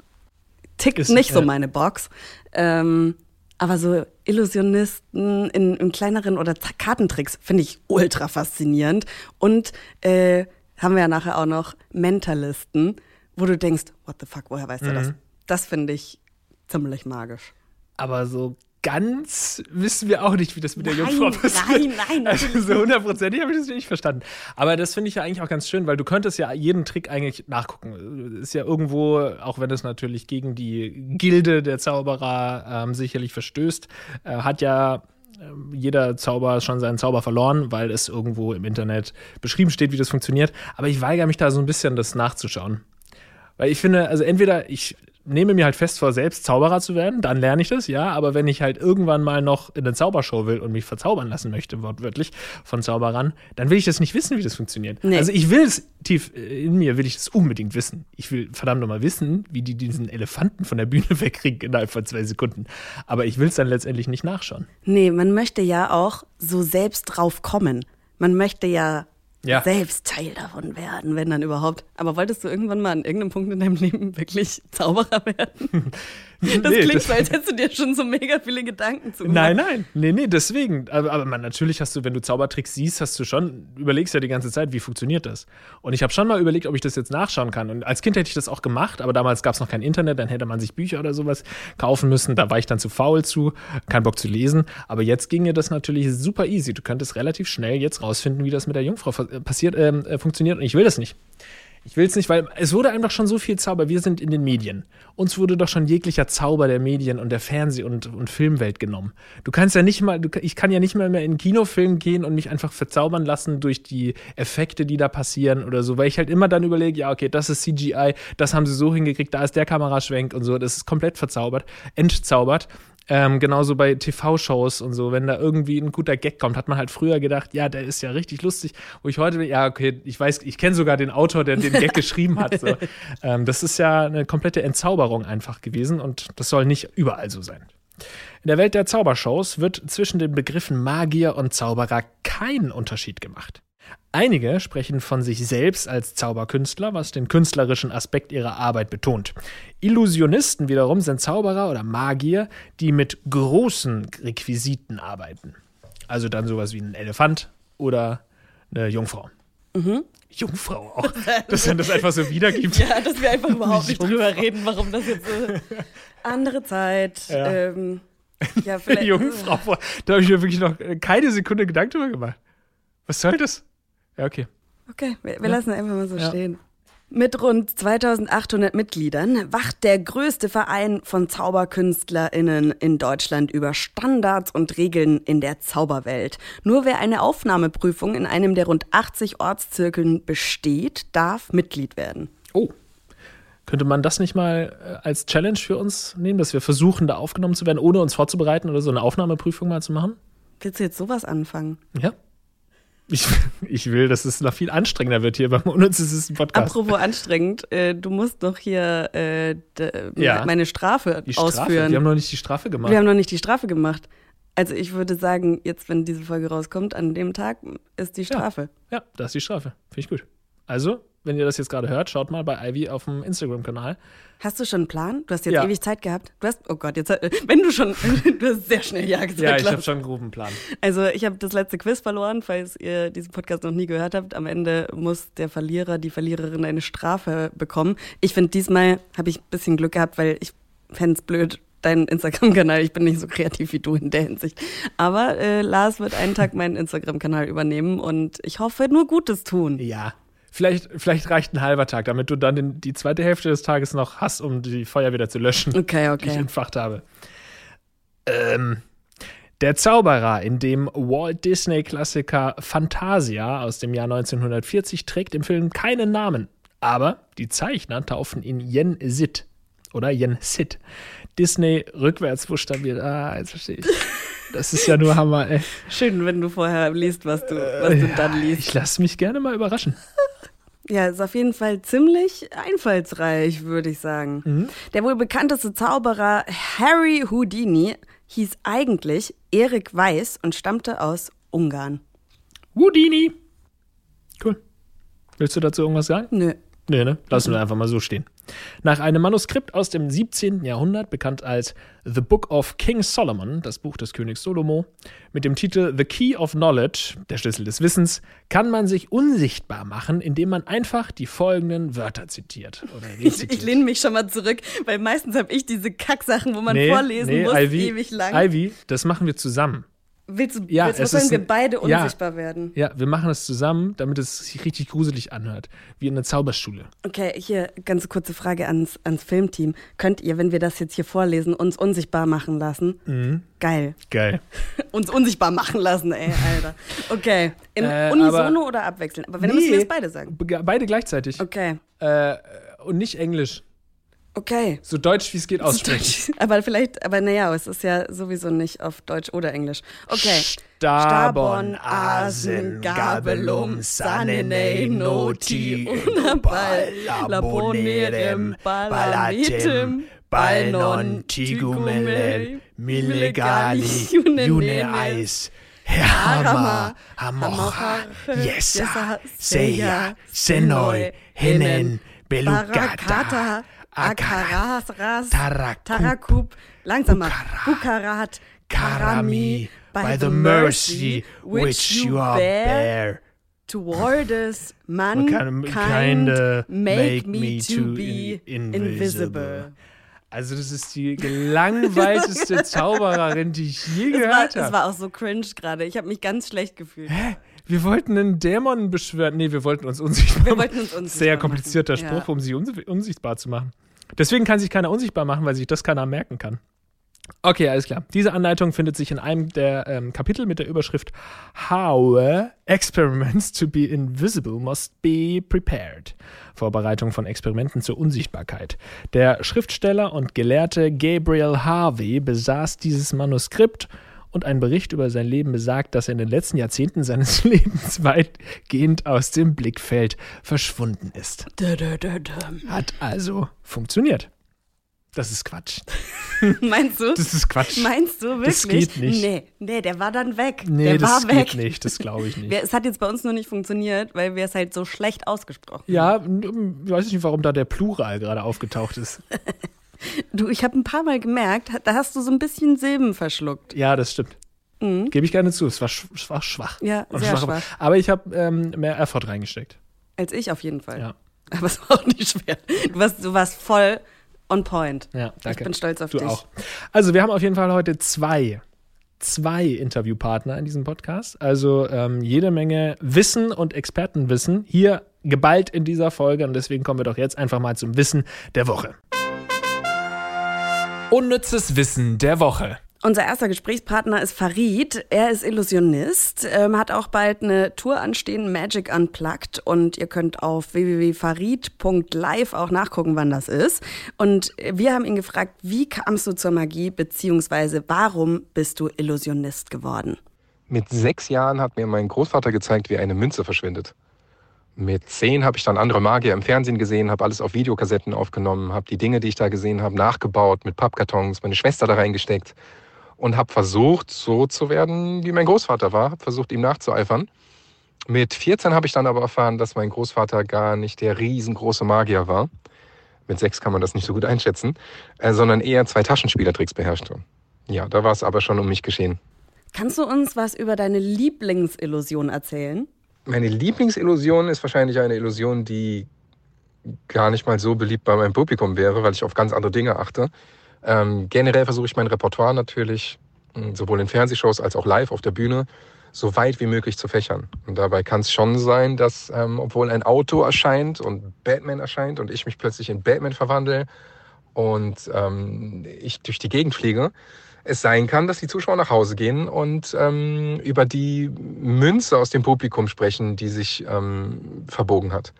[0.78, 1.46] tickt Ist- nicht so ja.
[1.46, 2.10] meine Box.
[2.54, 3.16] Ähm,
[3.58, 9.06] aber so Illusionisten in, in kleineren oder Kartentricks finde ich ultra faszinierend.
[9.38, 10.46] Und äh,
[10.78, 12.96] haben wir ja nachher auch noch Mentalisten,
[13.36, 15.10] wo du denkst, what the fuck, woher weißt du das?
[15.10, 15.16] Mhm.
[15.46, 16.20] Das finde ich
[16.68, 17.54] ziemlich magisch.
[17.98, 21.70] Aber so ganz wissen wir auch nicht, wie das mit der Nein, Jungfrau passiert.
[21.70, 24.22] nein, nein, Also natürlich so hundertprozentig habe ich das nicht verstanden.
[24.56, 27.10] Aber das finde ich ja eigentlich auch ganz schön, weil du könntest ja jeden Trick
[27.10, 28.40] eigentlich nachgucken.
[28.42, 33.88] Ist ja irgendwo, auch wenn es natürlich gegen die Gilde der Zauberer ähm, sicherlich verstößt,
[34.24, 35.04] äh, hat ja
[35.40, 39.98] ähm, jeder Zauber schon seinen Zauber verloren, weil es irgendwo im Internet beschrieben steht, wie
[39.98, 40.54] das funktioniert.
[40.76, 42.82] Aber ich weigere mich da so ein bisschen, das nachzuschauen.
[43.58, 47.22] Weil ich finde, also entweder ich nehme mir halt fest vor, selbst Zauberer zu werden,
[47.22, 48.10] dann lerne ich das, ja.
[48.12, 51.52] Aber wenn ich halt irgendwann mal noch in eine Zaubershow will und mich verzaubern lassen
[51.52, 52.32] möchte, wortwörtlich,
[52.64, 55.04] von Zauberern, dann will ich das nicht wissen, wie das funktioniert.
[55.04, 55.18] Nee.
[55.18, 58.06] Also ich will es tief äh, in mir, will ich das unbedingt wissen.
[58.16, 62.06] Ich will verdammt nochmal wissen, wie die diesen Elefanten von der Bühne wegkriegen innerhalb von
[62.06, 62.66] zwei Sekunden.
[63.06, 64.68] Aber ich will es dann letztendlich nicht nachschauen.
[64.86, 67.86] Nee, man möchte ja auch so selbst drauf kommen.
[68.18, 69.08] Man möchte ja,
[69.44, 69.62] Ja.
[69.64, 71.84] selbst Teil davon werden, wenn dann überhaupt.
[71.98, 75.92] Aber wolltest du irgendwann mal an irgendeinem Punkt in deinem Leben wirklich Zauberer werden?
[76.64, 79.26] Das Nee, klingt das- so, als hättest du dir schon so mega viele Gedanken zu
[79.28, 80.86] Nein, nein, nee, nee, deswegen.
[80.90, 84.20] Aber, aber man, natürlich hast du, wenn du Zaubertricks siehst, hast du schon, überlegst ja
[84.20, 85.46] die ganze Zeit, wie funktioniert das?
[85.82, 87.70] Und ich habe schon mal überlegt, ob ich das jetzt nachschauen kann.
[87.70, 90.18] Und als Kind hätte ich das auch gemacht, aber damals gab es noch kein Internet,
[90.20, 91.44] dann hätte man sich Bücher oder sowas
[91.78, 92.36] kaufen müssen.
[92.36, 93.54] Da war ich dann zu faul zu,
[93.88, 94.66] kein Bock zu lesen.
[94.88, 96.74] Aber jetzt ginge das natürlich super easy.
[96.74, 99.12] Du könntest relativ schnell jetzt rausfinden, wie das mit der Jungfrau
[99.44, 100.58] passiert, ähm, äh, funktioniert.
[100.58, 101.16] Und ich will das nicht.
[101.84, 103.90] Ich will es nicht, weil es wurde einfach schon so viel Zauber.
[103.90, 104.86] Wir sind in den Medien.
[105.16, 109.14] Uns wurde doch schon jeglicher Zauber der Medien und der Fernseh- und, und Filmwelt genommen.
[109.44, 112.24] Du kannst ja nicht mal, du, ich kann ja nicht mal mehr in Kinofilm gehen
[112.24, 116.20] und mich einfach verzaubern lassen durch die Effekte, die da passieren oder so, weil ich
[116.20, 119.44] halt immer dann überlege, ja, okay, das ist CGI, das haben sie so hingekriegt, da
[119.44, 122.68] ist der Kameraschwenk und so, das ist komplett verzaubert, entzaubert.
[123.08, 126.78] Ähm, genauso bei TV-Shows und so, wenn da irgendwie ein guter Gag kommt, hat man
[126.78, 128.74] halt früher gedacht, ja, der ist ja richtig lustig.
[129.02, 131.94] Wo ich heute, ja, okay, ich weiß, ich kenne sogar den Autor, der den Gag
[131.94, 132.60] geschrieben hat.
[132.60, 132.76] So.
[133.24, 137.42] Ähm, das ist ja eine komplette Entzauberung einfach gewesen und das soll nicht überall so
[137.42, 137.62] sein.
[138.44, 143.62] In der Welt der Zaubershows wird zwischen den Begriffen Magier und Zauberer kein Unterschied gemacht.
[144.14, 149.34] Einige sprechen von sich selbst als Zauberkünstler, was den künstlerischen Aspekt ihrer Arbeit betont.
[149.80, 152.50] Illusionisten wiederum sind Zauberer oder Magier,
[152.82, 155.56] die mit großen Requisiten arbeiten.
[156.08, 158.26] Also dann sowas wie ein Elefant oder
[158.76, 159.30] eine Jungfrau.
[160.30, 161.12] Jungfrau auch.
[161.48, 162.78] Dass man das einfach so wiedergibt.
[162.80, 165.54] Ja, dass wir einfach überhaupt nicht drüber reden, warum das jetzt so.
[166.24, 167.22] Andere Zeit.
[167.30, 167.52] Ja.
[167.52, 168.02] Ähm,
[168.66, 169.04] ja, vielleicht.
[169.04, 169.78] Jungfrau.
[170.06, 172.40] Da habe ich mir wirklich noch keine Sekunde Gedanken drüber gemacht.
[173.08, 173.64] Was soll das?
[174.22, 174.46] Ja, okay.
[174.88, 176.30] Okay, wir, wir lassen einfach mal so Ja.
[176.30, 176.60] stehen.
[177.10, 184.78] Mit rund 2800 Mitgliedern wacht der größte Verein von ZauberkünstlerInnen in Deutschland über Standards und
[184.78, 186.38] Regeln in der Zauberwelt.
[186.64, 192.30] Nur wer eine Aufnahmeprüfung in einem der rund 80 Ortszirkeln besteht, darf Mitglied werden.
[192.54, 192.70] Oh.
[193.66, 197.16] Könnte man das nicht mal äh, als Challenge für uns nehmen, dass wir versuchen, da
[197.16, 200.16] aufgenommen zu werden, ohne uns vorzubereiten oder so eine Aufnahmeprüfung mal zu machen?
[200.60, 201.80] Willst du jetzt sowas anfangen?
[202.00, 202.14] Ja.
[203.12, 203.28] Ich,
[203.68, 206.70] ich will, dass es noch viel anstrengender wird hier beim Unnützes Podcast.
[206.76, 210.46] Apropos anstrengend, äh, du musst doch hier äh, d- Ja.
[210.46, 211.48] meine Strafe, die Strafe.
[211.62, 211.90] ausführen.
[211.92, 212.92] Wir haben noch nicht die Strafe gemacht.
[212.92, 214.08] Wir haben noch nicht die Strafe gemacht.
[214.56, 217.58] Also ich würde sagen, jetzt, wenn diese Folge rauskommt, an dem Tag
[217.98, 218.70] ist die Strafe.
[218.92, 219.74] ja, das ist die Strafe.
[219.90, 220.26] Finde ich gut.
[220.68, 223.98] Also, wenn ihr das jetzt gerade hört, schaut mal bei Ivy auf dem Instagram-Kanal.
[224.40, 225.24] Hast du schon einen Plan?
[225.28, 225.64] Du hast jetzt Ja.
[225.64, 226.34] ewig Zeit gehabt.
[226.40, 227.10] Du hast, oh Gott, jetzt,
[227.46, 227.94] wenn du schon,
[228.40, 229.40] du hast sehr schnell Ja gesagt.
[229.42, 230.52] Ja, ich habe schon einen groben Plan.
[230.82, 234.34] Also ich habe das letzte Quiz verloren, falls ihr diesen Podcast noch nie gehört habt.
[234.34, 237.98] Am Ende muss der Verlierer, die Verliererin eine Strafe bekommen.
[238.20, 240.54] Ich finde, diesmal habe ich ein bisschen Glück gehabt, weil ich
[240.92, 244.60] fände es blöd, deinen Instagram-Kanal, ich bin nicht so kreativ wie du in der Hinsicht.
[244.98, 249.78] Aber äh, Lars wird einen Tag meinen Instagram-Kanal übernehmen und ich hoffe, nur Gutes tun.
[249.80, 250.14] Ja.
[250.54, 253.94] Vielleicht, vielleicht reicht ein halber Tag, damit du dann den, die zweite Hälfte des Tages
[253.94, 255.76] noch hast, um die Feuer wieder zu löschen.
[255.78, 256.40] Okay, die ich okay.
[256.40, 257.04] entfacht habe.
[258.26, 258.82] Ähm,
[259.62, 266.12] der Zauberer in dem Walt Disney-Klassiker Fantasia aus dem Jahr 1940 trägt im Film keinen
[266.12, 266.50] Namen.
[266.82, 269.46] Aber die Zeichner taufen ihn Yen Sid
[269.94, 270.80] oder Yen Sid.
[271.40, 273.00] Disney rückwärts buchstabiert.
[273.00, 273.86] Ah, jetzt verstehe ich.
[274.54, 275.62] Das ist ja nur Hammer, ey.
[275.90, 278.60] Schön, wenn du vorher liest, was du, was du dann liest.
[278.60, 279.96] Ich lasse mich gerne mal überraschen.
[280.90, 284.42] Ja, ist auf jeden Fall ziemlich einfallsreich, würde ich sagen.
[284.46, 284.70] Mhm.
[284.94, 286.44] Der wohl bekannteste Zauberer
[286.80, 287.96] Harry Houdini
[288.28, 292.00] hieß eigentlich Erik Weiß und stammte aus Ungarn.
[292.76, 293.34] Houdini.
[294.44, 294.62] Cool.
[295.38, 296.28] Willst du dazu irgendwas sagen?
[296.32, 296.54] Nö.
[296.90, 297.18] Nee, ne?
[297.30, 298.26] Lassen wir einfach mal so stehen.
[298.84, 300.64] Nach einem Manuskript aus dem 17.
[300.64, 304.86] Jahrhundert, bekannt als The Book of King Solomon, das Buch des Königs Solomo,
[305.34, 309.86] mit dem Titel The Key of Knowledge, der Schlüssel des Wissens, kann man sich unsichtbar
[309.86, 312.84] machen, indem man einfach die folgenden Wörter zitiert.
[313.20, 316.76] Ich, ich lehne mich schon mal zurück, weil meistens habe ich diese Kacksachen, wo man
[316.76, 318.34] nee, vorlesen nee, muss, Ivy, ewig lang.
[318.34, 319.86] Ivy, das machen wir zusammen.
[320.34, 322.72] Willst du, ja, willst, was sollen wir beide unsichtbar ja, werden?
[322.76, 325.70] Ja, wir machen es zusammen, damit es sich richtig gruselig anhört.
[326.00, 326.86] Wie in einer Zauberschule.
[327.06, 329.76] Okay, hier ganz kurze Frage ans, ans Filmteam.
[329.98, 333.00] Könnt ihr, wenn wir das jetzt hier vorlesen, uns unsichtbar machen lassen?
[333.06, 333.42] Mhm.
[333.60, 333.96] Geil.
[334.10, 334.42] Geil.
[334.92, 336.76] uns unsichtbar machen lassen, ey, Alter.
[337.10, 337.52] Okay.
[337.76, 339.26] Im äh, Unisono oder abwechseln?
[339.28, 340.38] Aber wenn nee, müssen wir jetzt beide sagen.
[340.38, 341.40] Beide gleichzeitig.
[341.40, 341.78] Okay.
[342.00, 342.36] Äh,
[342.84, 343.64] und nicht Englisch.
[344.34, 344.80] Okay.
[344.82, 346.34] So deutsch wie es geht aussprechen.
[346.40, 349.82] aber vielleicht, aber naja, es ist ja sowieso nicht auf Deutsch oder Englisch.
[350.08, 350.42] Okay.
[350.78, 356.94] Stabon, Asen, Gabelum, Sanene, Noti, Unabal,
[357.28, 364.08] Labonerem, Balatem, Balnon, Tigumele, Millegali,
[364.48, 365.52] Juneis,
[365.84, 373.64] Herama, Hamocha, Yesa, Seya, Senoi, Henen, Belugata,
[373.96, 375.30] Akaras,
[375.84, 376.52] Tarakub,
[376.86, 377.30] langsamer,
[377.66, 383.22] Bukarat, Karami, by the mercy which you are bare.
[383.68, 386.30] Toward us, mankind,
[386.70, 389.74] make me to be invisible.
[390.30, 394.60] Also das ist die gelangweilteste Zaubererin, die ich je gehört habe.
[394.60, 395.84] Das war auch so cringe gerade.
[395.84, 397.10] Ich habe mich ganz schlecht gefühlt.
[397.10, 397.36] Hä?
[397.66, 399.38] Wir wollten einen Dämon beschwören.
[399.38, 400.46] Nee, wir wollten uns unsichtbar machen.
[400.46, 402.08] Wir wollten uns unsichtbar Sehr komplizierter machen.
[402.08, 402.34] Spruch, ja.
[402.34, 403.72] um sie unsichtbar zu machen.
[404.18, 406.60] Deswegen kann sich keiner unsichtbar machen, weil sich das keiner merken kann.
[407.44, 408.04] Okay, alles klar.
[408.14, 411.12] Diese Anleitung findet sich in einem der ähm, Kapitel mit der Überschrift
[411.70, 416.16] How Experiments to be invisible must be prepared.
[416.56, 418.78] Vorbereitung von Experimenten zur Unsichtbarkeit.
[419.14, 423.88] Der Schriftsteller und Gelehrte Gabriel Harvey besaß dieses Manuskript
[424.32, 428.04] und ein Bericht über sein Leben besagt, dass er in den letzten Jahrzehnten seines Lebens
[428.04, 431.46] weitgehend aus dem Blickfeld verschwunden ist.
[432.68, 434.30] Hat also funktioniert.
[435.14, 435.82] Das ist Quatsch.
[436.62, 437.14] Meinst du?
[437.14, 437.80] Das ist Quatsch.
[437.84, 438.56] Meinst du wirklich?
[438.56, 439.22] Das geht nicht.
[439.22, 440.64] Nee, nee der war dann weg.
[440.68, 441.50] Nee, der das war weg.
[441.50, 441.84] geht nicht.
[441.84, 442.54] Das glaube ich nicht.
[442.54, 445.84] Es hat jetzt bei uns nur nicht funktioniert, weil wir es halt so schlecht ausgesprochen
[445.98, 446.42] haben.
[446.42, 446.52] Ja,
[446.86, 449.22] ich weiß nicht, warum da der Plural gerade aufgetaucht ist.
[450.34, 453.74] Du, ich habe ein paar Mal gemerkt, da hast du so ein bisschen Silben verschluckt.
[453.76, 454.38] Ja, das stimmt.
[454.82, 455.10] Mhm.
[455.10, 455.68] Gebe ich gerne zu.
[455.68, 456.82] Es war, es war schwach.
[456.82, 457.44] Ja, sehr schwach.
[457.44, 457.62] schwach.
[457.80, 459.78] Aber ich habe ähm, mehr Effort reingesteckt.
[460.18, 461.00] Als ich auf jeden Fall.
[461.00, 461.16] Ja.
[461.52, 462.58] Aber es war auch nicht schwer.
[462.92, 464.00] Du warst, du warst voll
[464.50, 465.10] on point.
[465.14, 465.60] Ja, danke.
[465.60, 466.28] Ich bin stolz auf du dich.
[466.28, 466.46] auch.
[466.92, 468.62] Also, wir haben auf jeden Fall heute zwei,
[469.20, 471.42] zwei Interviewpartner in diesem Podcast.
[471.42, 476.46] Also ähm, jede Menge Wissen und Expertenwissen hier geballt in dieser Folge.
[476.46, 478.24] Und deswegen kommen wir doch jetzt einfach mal zum Wissen
[478.56, 478.96] der Woche.
[481.12, 482.78] Unnützes Wissen der Woche.
[483.04, 485.06] Unser erster Gesprächspartner ist Farid.
[485.10, 489.60] Er ist Illusionist, ähm, hat auch bald eine Tour anstehen, Magic Unplugged.
[489.66, 493.84] Und ihr könnt auf www.farid.live auch nachgucken, wann das ist.
[494.18, 499.70] Und wir haben ihn gefragt, wie kamst du zur Magie, beziehungsweise warum bist du Illusionist
[499.70, 500.18] geworden?
[500.70, 503.96] Mit sechs Jahren hat mir mein Großvater gezeigt, wie eine Münze verschwindet.
[504.76, 508.74] Mit zehn habe ich dann andere Magier im Fernsehen gesehen, habe alles auf Videokassetten aufgenommen,
[508.74, 512.56] habe die Dinge, die ich da gesehen habe, nachgebaut, mit Pappkartons, meine Schwester da reingesteckt
[513.18, 517.30] und habe versucht, so zu werden, wie mein Großvater war, habe versucht, ihm nachzueifern.
[518.08, 522.28] Mit 14 habe ich dann aber erfahren, dass mein Großvater gar nicht der riesengroße Magier
[522.28, 522.50] war.
[523.28, 524.74] Mit sechs kann man das nicht so gut einschätzen,
[525.20, 527.20] äh, sondern eher zwei Taschenspielertricks beherrschte.
[527.68, 529.20] Ja, da war es aber schon um mich geschehen.
[529.74, 532.88] Kannst du uns was über deine Lieblingsillusion erzählen?
[533.26, 536.08] Meine Lieblingsillusion ist wahrscheinlich eine Illusion, die
[537.08, 539.98] gar nicht mal so beliebt bei meinem Publikum wäre, weil ich auf ganz andere Dinge
[539.98, 540.30] achte.
[540.84, 543.20] Ähm, generell versuche ich mein Repertoire natürlich,
[543.54, 545.68] hm, sowohl in Fernsehshows als auch live auf der Bühne,
[546.12, 547.48] so weit wie möglich zu fächern.
[547.68, 552.20] Und dabei kann es schon sein, dass, ähm, obwohl ein Auto erscheint und Batman erscheint
[552.20, 553.86] und ich mich plötzlich in Batman verwandle
[554.54, 557.12] und ähm, ich durch die Gegend fliege,
[557.64, 562.30] es sein kann, dass die Zuschauer nach Hause gehen und ähm, über die Münze aus
[562.30, 565.34] dem Publikum sprechen, die sich ähm, verbogen hat.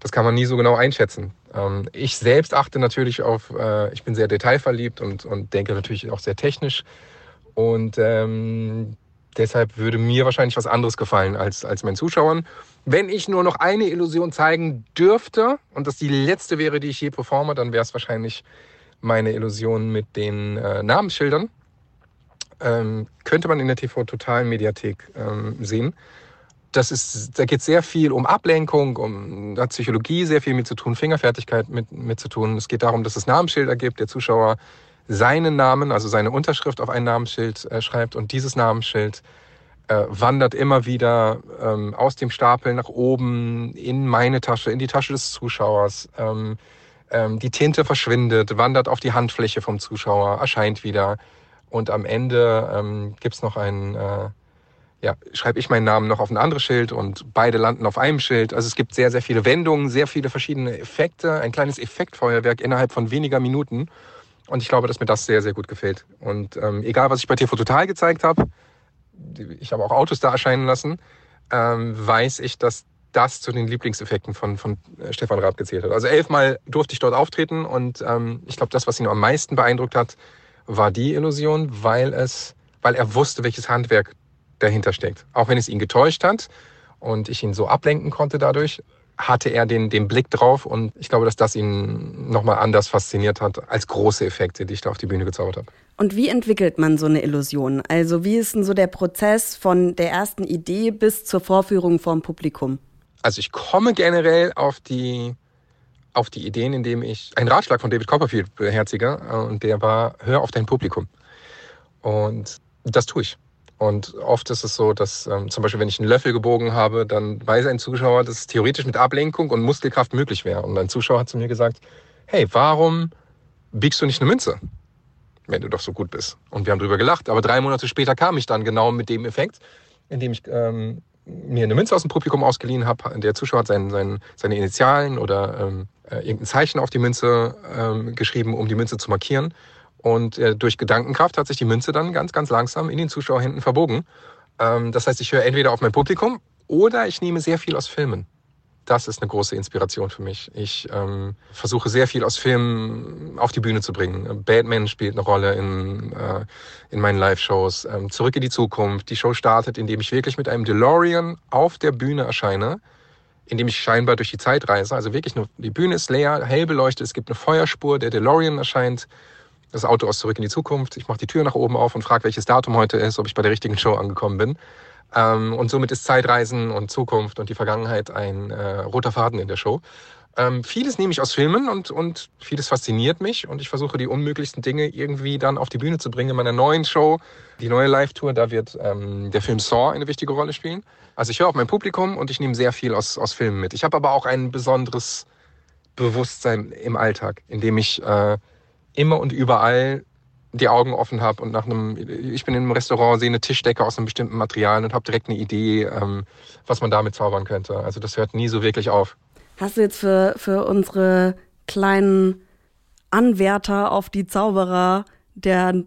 [0.00, 1.32] Das kann man nie so genau einschätzen.
[1.54, 6.10] Ähm, ich selbst achte natürlich auf, äh, ich bin sehr detailverliebt und, und denke natürlich
[6.10, 6.84] auch sehr technisch.
[7.54, 8.96] Und ähm,
[9.36, 12.46] deshalb würde mir wahrscheinlich was anderes gefallen als, als meinen Zuschauern.
[12.84, 17.00] Wenn ich nur noch eine Illusion zeigen dürfte und das die letzte wäre, die ich
[17.00, 18.44] je performe, dann wäre es wahrscheinlich
[19.00, 21.48] meine Illusion mit den äh, Namensschildern.
[22.60, 25.94] Ähm, könnte man in der TV-Total-Mediathek ähm, sehen.
[26.72, 30.74] das ist, da geht sehr viel um Ablenkung, um hat Psychologie sehr viel mit zu
[30.74, 32.56] tun, Fingerfertigkeit mit, mit zu tun.
[32.56, 34.56] Es geht darum, dass es Namensschilder gibt, der Zuschauer
[35.08, 39.22] seinen Namen, also seine Unterschrift auf ein Namensschild äh, schreibt und dieses Namensschild
[39.88, 44.88] äh, wandert immer wieder ähm, aus dem Stapel nach oben in meine Tasche, in die
[44.88, 46.08] Tasche des Zuschauers.
[46.18, 46.58] Ähm,
[47.10, 51.18] ähm, die Tinte verschwindet, wandert auf die Handfläche vom Zuschauer, erscheint wieder
[51.70, 54.28] und am Ende ähm, gibt noch ein, äh,
[55.02, 58.18] ja, schreibe ich meinen Namen noch auf ein anderes Schild und beide landen auf einem
[58.18, 58.54] Schild.
[58.54, 62.92] Also es gibt sehr, sehr viele Wendungen, sehr viele verschiedene Effekte, ein kleines Effektfeuerwerk innerhalb
[62.92, 63.88] von weniger Minuten.
[64.46, 66.04] Und ich glaube, dass mir das sehr, sehr gut gefällt.
[66.20, 68.48] Und ähm, egal, was ich bei TV Total gezeigt habe,
[69.60, 70.98] ich habe auch Autos da erscheinen lassen,
[71.50, 75.90] ähm, weiß ich, dass das zu den Lieblingseffekten von, von äh, Stefan Raab gezählt hat.
[75.90, 79.56] Also elfmal durfte ich dort auftreten und ähm, ich glaube, das, was ihn am meisten
[79.56, 80.16] beeindruckt hat,
[80.66, 84.12] war die Illusion, weil es, weil er wusste, welches Handwerk
[84.58, 85.26] dahinter steckt.
[85.32, 86.48] Auch wenn es ihn getäuscht hat
[86.98, 88.82] und ich ihn so ablenken konnte dadurch,
[89.18, 93.40] hatte er den, den Blick drauf und ich glaube, dass das ihn nochmal anders fasziniert
[93.40, 95.66] hat als große Effekte, die ich da auf die Bühne gezaubert habe.
[95.96, 97.82] Und wie entwickelt man so eine Illusion?
[97.88, 102.20] Also wie ist denn so der Prozess von der ersten Idee bis zur Vorführung vorm
[102.20, 102.78] Publikum?
[103.22, 105.34] Also ich komme generell auf die,
[106.16, 110.40] auf die Ideen, indem ich einen Ratschlag von David Copperfield beherzige und der war, hör
[110.40, 111.08] auf dein Publikum.
[112.02, 113.36] Und das tue ich.
[113.78, 117.04] Und oft ist es so, dass ähm, zum Beispiel, wenn ich einen Löffel gebogen habe,
[117.04, 120.62] dann weiß ein Zuschauer, dass es theoretisch mit Ablenkung und Muskelkraft möglich wäre.
[120.62, 121.80] Und ein Zuschauer hat zu mir gesagt,
[122.26, 123.10] hey, warum
[123.72, 124.58] biegst du nicht eine Münze?
[125.46, 126.38] Wenn du doch so gut bist.
[126.48, 127.28] Und wir haben drüber gelacht.
[127.28, 129.58] Aber drei Monate später kam ich dann genau mit dem Effekt,
[130.08, 133.18] indem ich ähm, mir eine Münze aus dem Publikum ausgeliehen habe.
[133.18, 137.56] Der Zuschauer hat sein, sein, seine Initialen oder ähm, äh, irgendein Zeichen auf die Münze
[137.76, 139.52] ähm, geschrieben, um die Münze zu markieren.
[139.98, 143.60] Und äh, durch Gedankenkraft hat sich die Münze dann ganz, ganz langsam in den Zuschauerhänden
[143.60, 144.06] verbogen.
[144.60, 147.88] Ähm, das heißt, ich höre entweder auf mein Publikum oder ich nehme sehr viel aus
[147.88, 148.26] Filmen.
[148.86, 150.48] Das ist eine große Inspiration für mich.
[150.54, 154.44] Ich ähm, versuche sehr viel aus Filmen auf die Bühne zu bringen.
[154.44, 156.46] Batman spielt eine Rolle in, äh,
[156.90, 157.84] in meinen Live-Shows.
[157.84, 159.10] Ähm, Zurück in die Zukunft.
[159.10, 162.80] Die Show startet, indem ich wirklich mit einem DeLorean auf der Bühne erscheine,
[163.46, 164.94] indem ich scheinbar durch die Zeit reise.
[164.94, 168.56] Also wirklich nur, die Bühne ist leer, hell beleuchtet, es gibt eine Feuerspur, der DeLorean
[168.56, 169.08] erscheint
[169.72, 170.96] das Auto aus Zurück in die Zukunft.
[170.96, 173.34] Ich mache die Tür nach oben auf und frage, welches Datum heute ist, ob ich
[173.34, 174.58] bei der richtigen Show angekommen bin.
[175.14, 179.48] Ähm, und somit ist Zeitreisen und Zukunft und die Vergangenheit ein äh, roter Faden in
[179.48, 179.80] der Show.
[180.38, 184.06] Ähm, vieles nehme ich aus Filmen und, und vieles fasziniert mich und ich versuche die
[184.06, 187.18] unmöglichsten Dinge irgendwie dann auf die Bühne zu bringen in meiner neuen Show.
[187.58, 190.82] Die neue Live-Tour, da wird ähm, der Film Saw eine wichtige Rolle spielen.
[191.14, 193.72] Also ich höre auf mein Publikum und ich nehme sehr viel aus, aus Filmen mit.
[193.72, 195.24] Ich habe aber auch ein besonderes
[195.96, 198.36] Bewusstsein im Alltag, in dem ich äh,
[198.92, 200.04] immer und überall
[200.56, 203.84] die Augen offen habe und nach einem, ich bin in einem Restaurant, sehe eine Tischdecke
[203.84, 206.24] aus einem bestimmten Material und habe direkt eine Idee, ähm,
[206.66, 207.78] was man damit zaubern könnte.
[207.78, 209.16] Also das hört nie so wirklich auf.
[209.58, 212.42] Hast du jetzt für, für unsere kleinen
[213.10, 215.84] Anwärter auf die Zauberer der,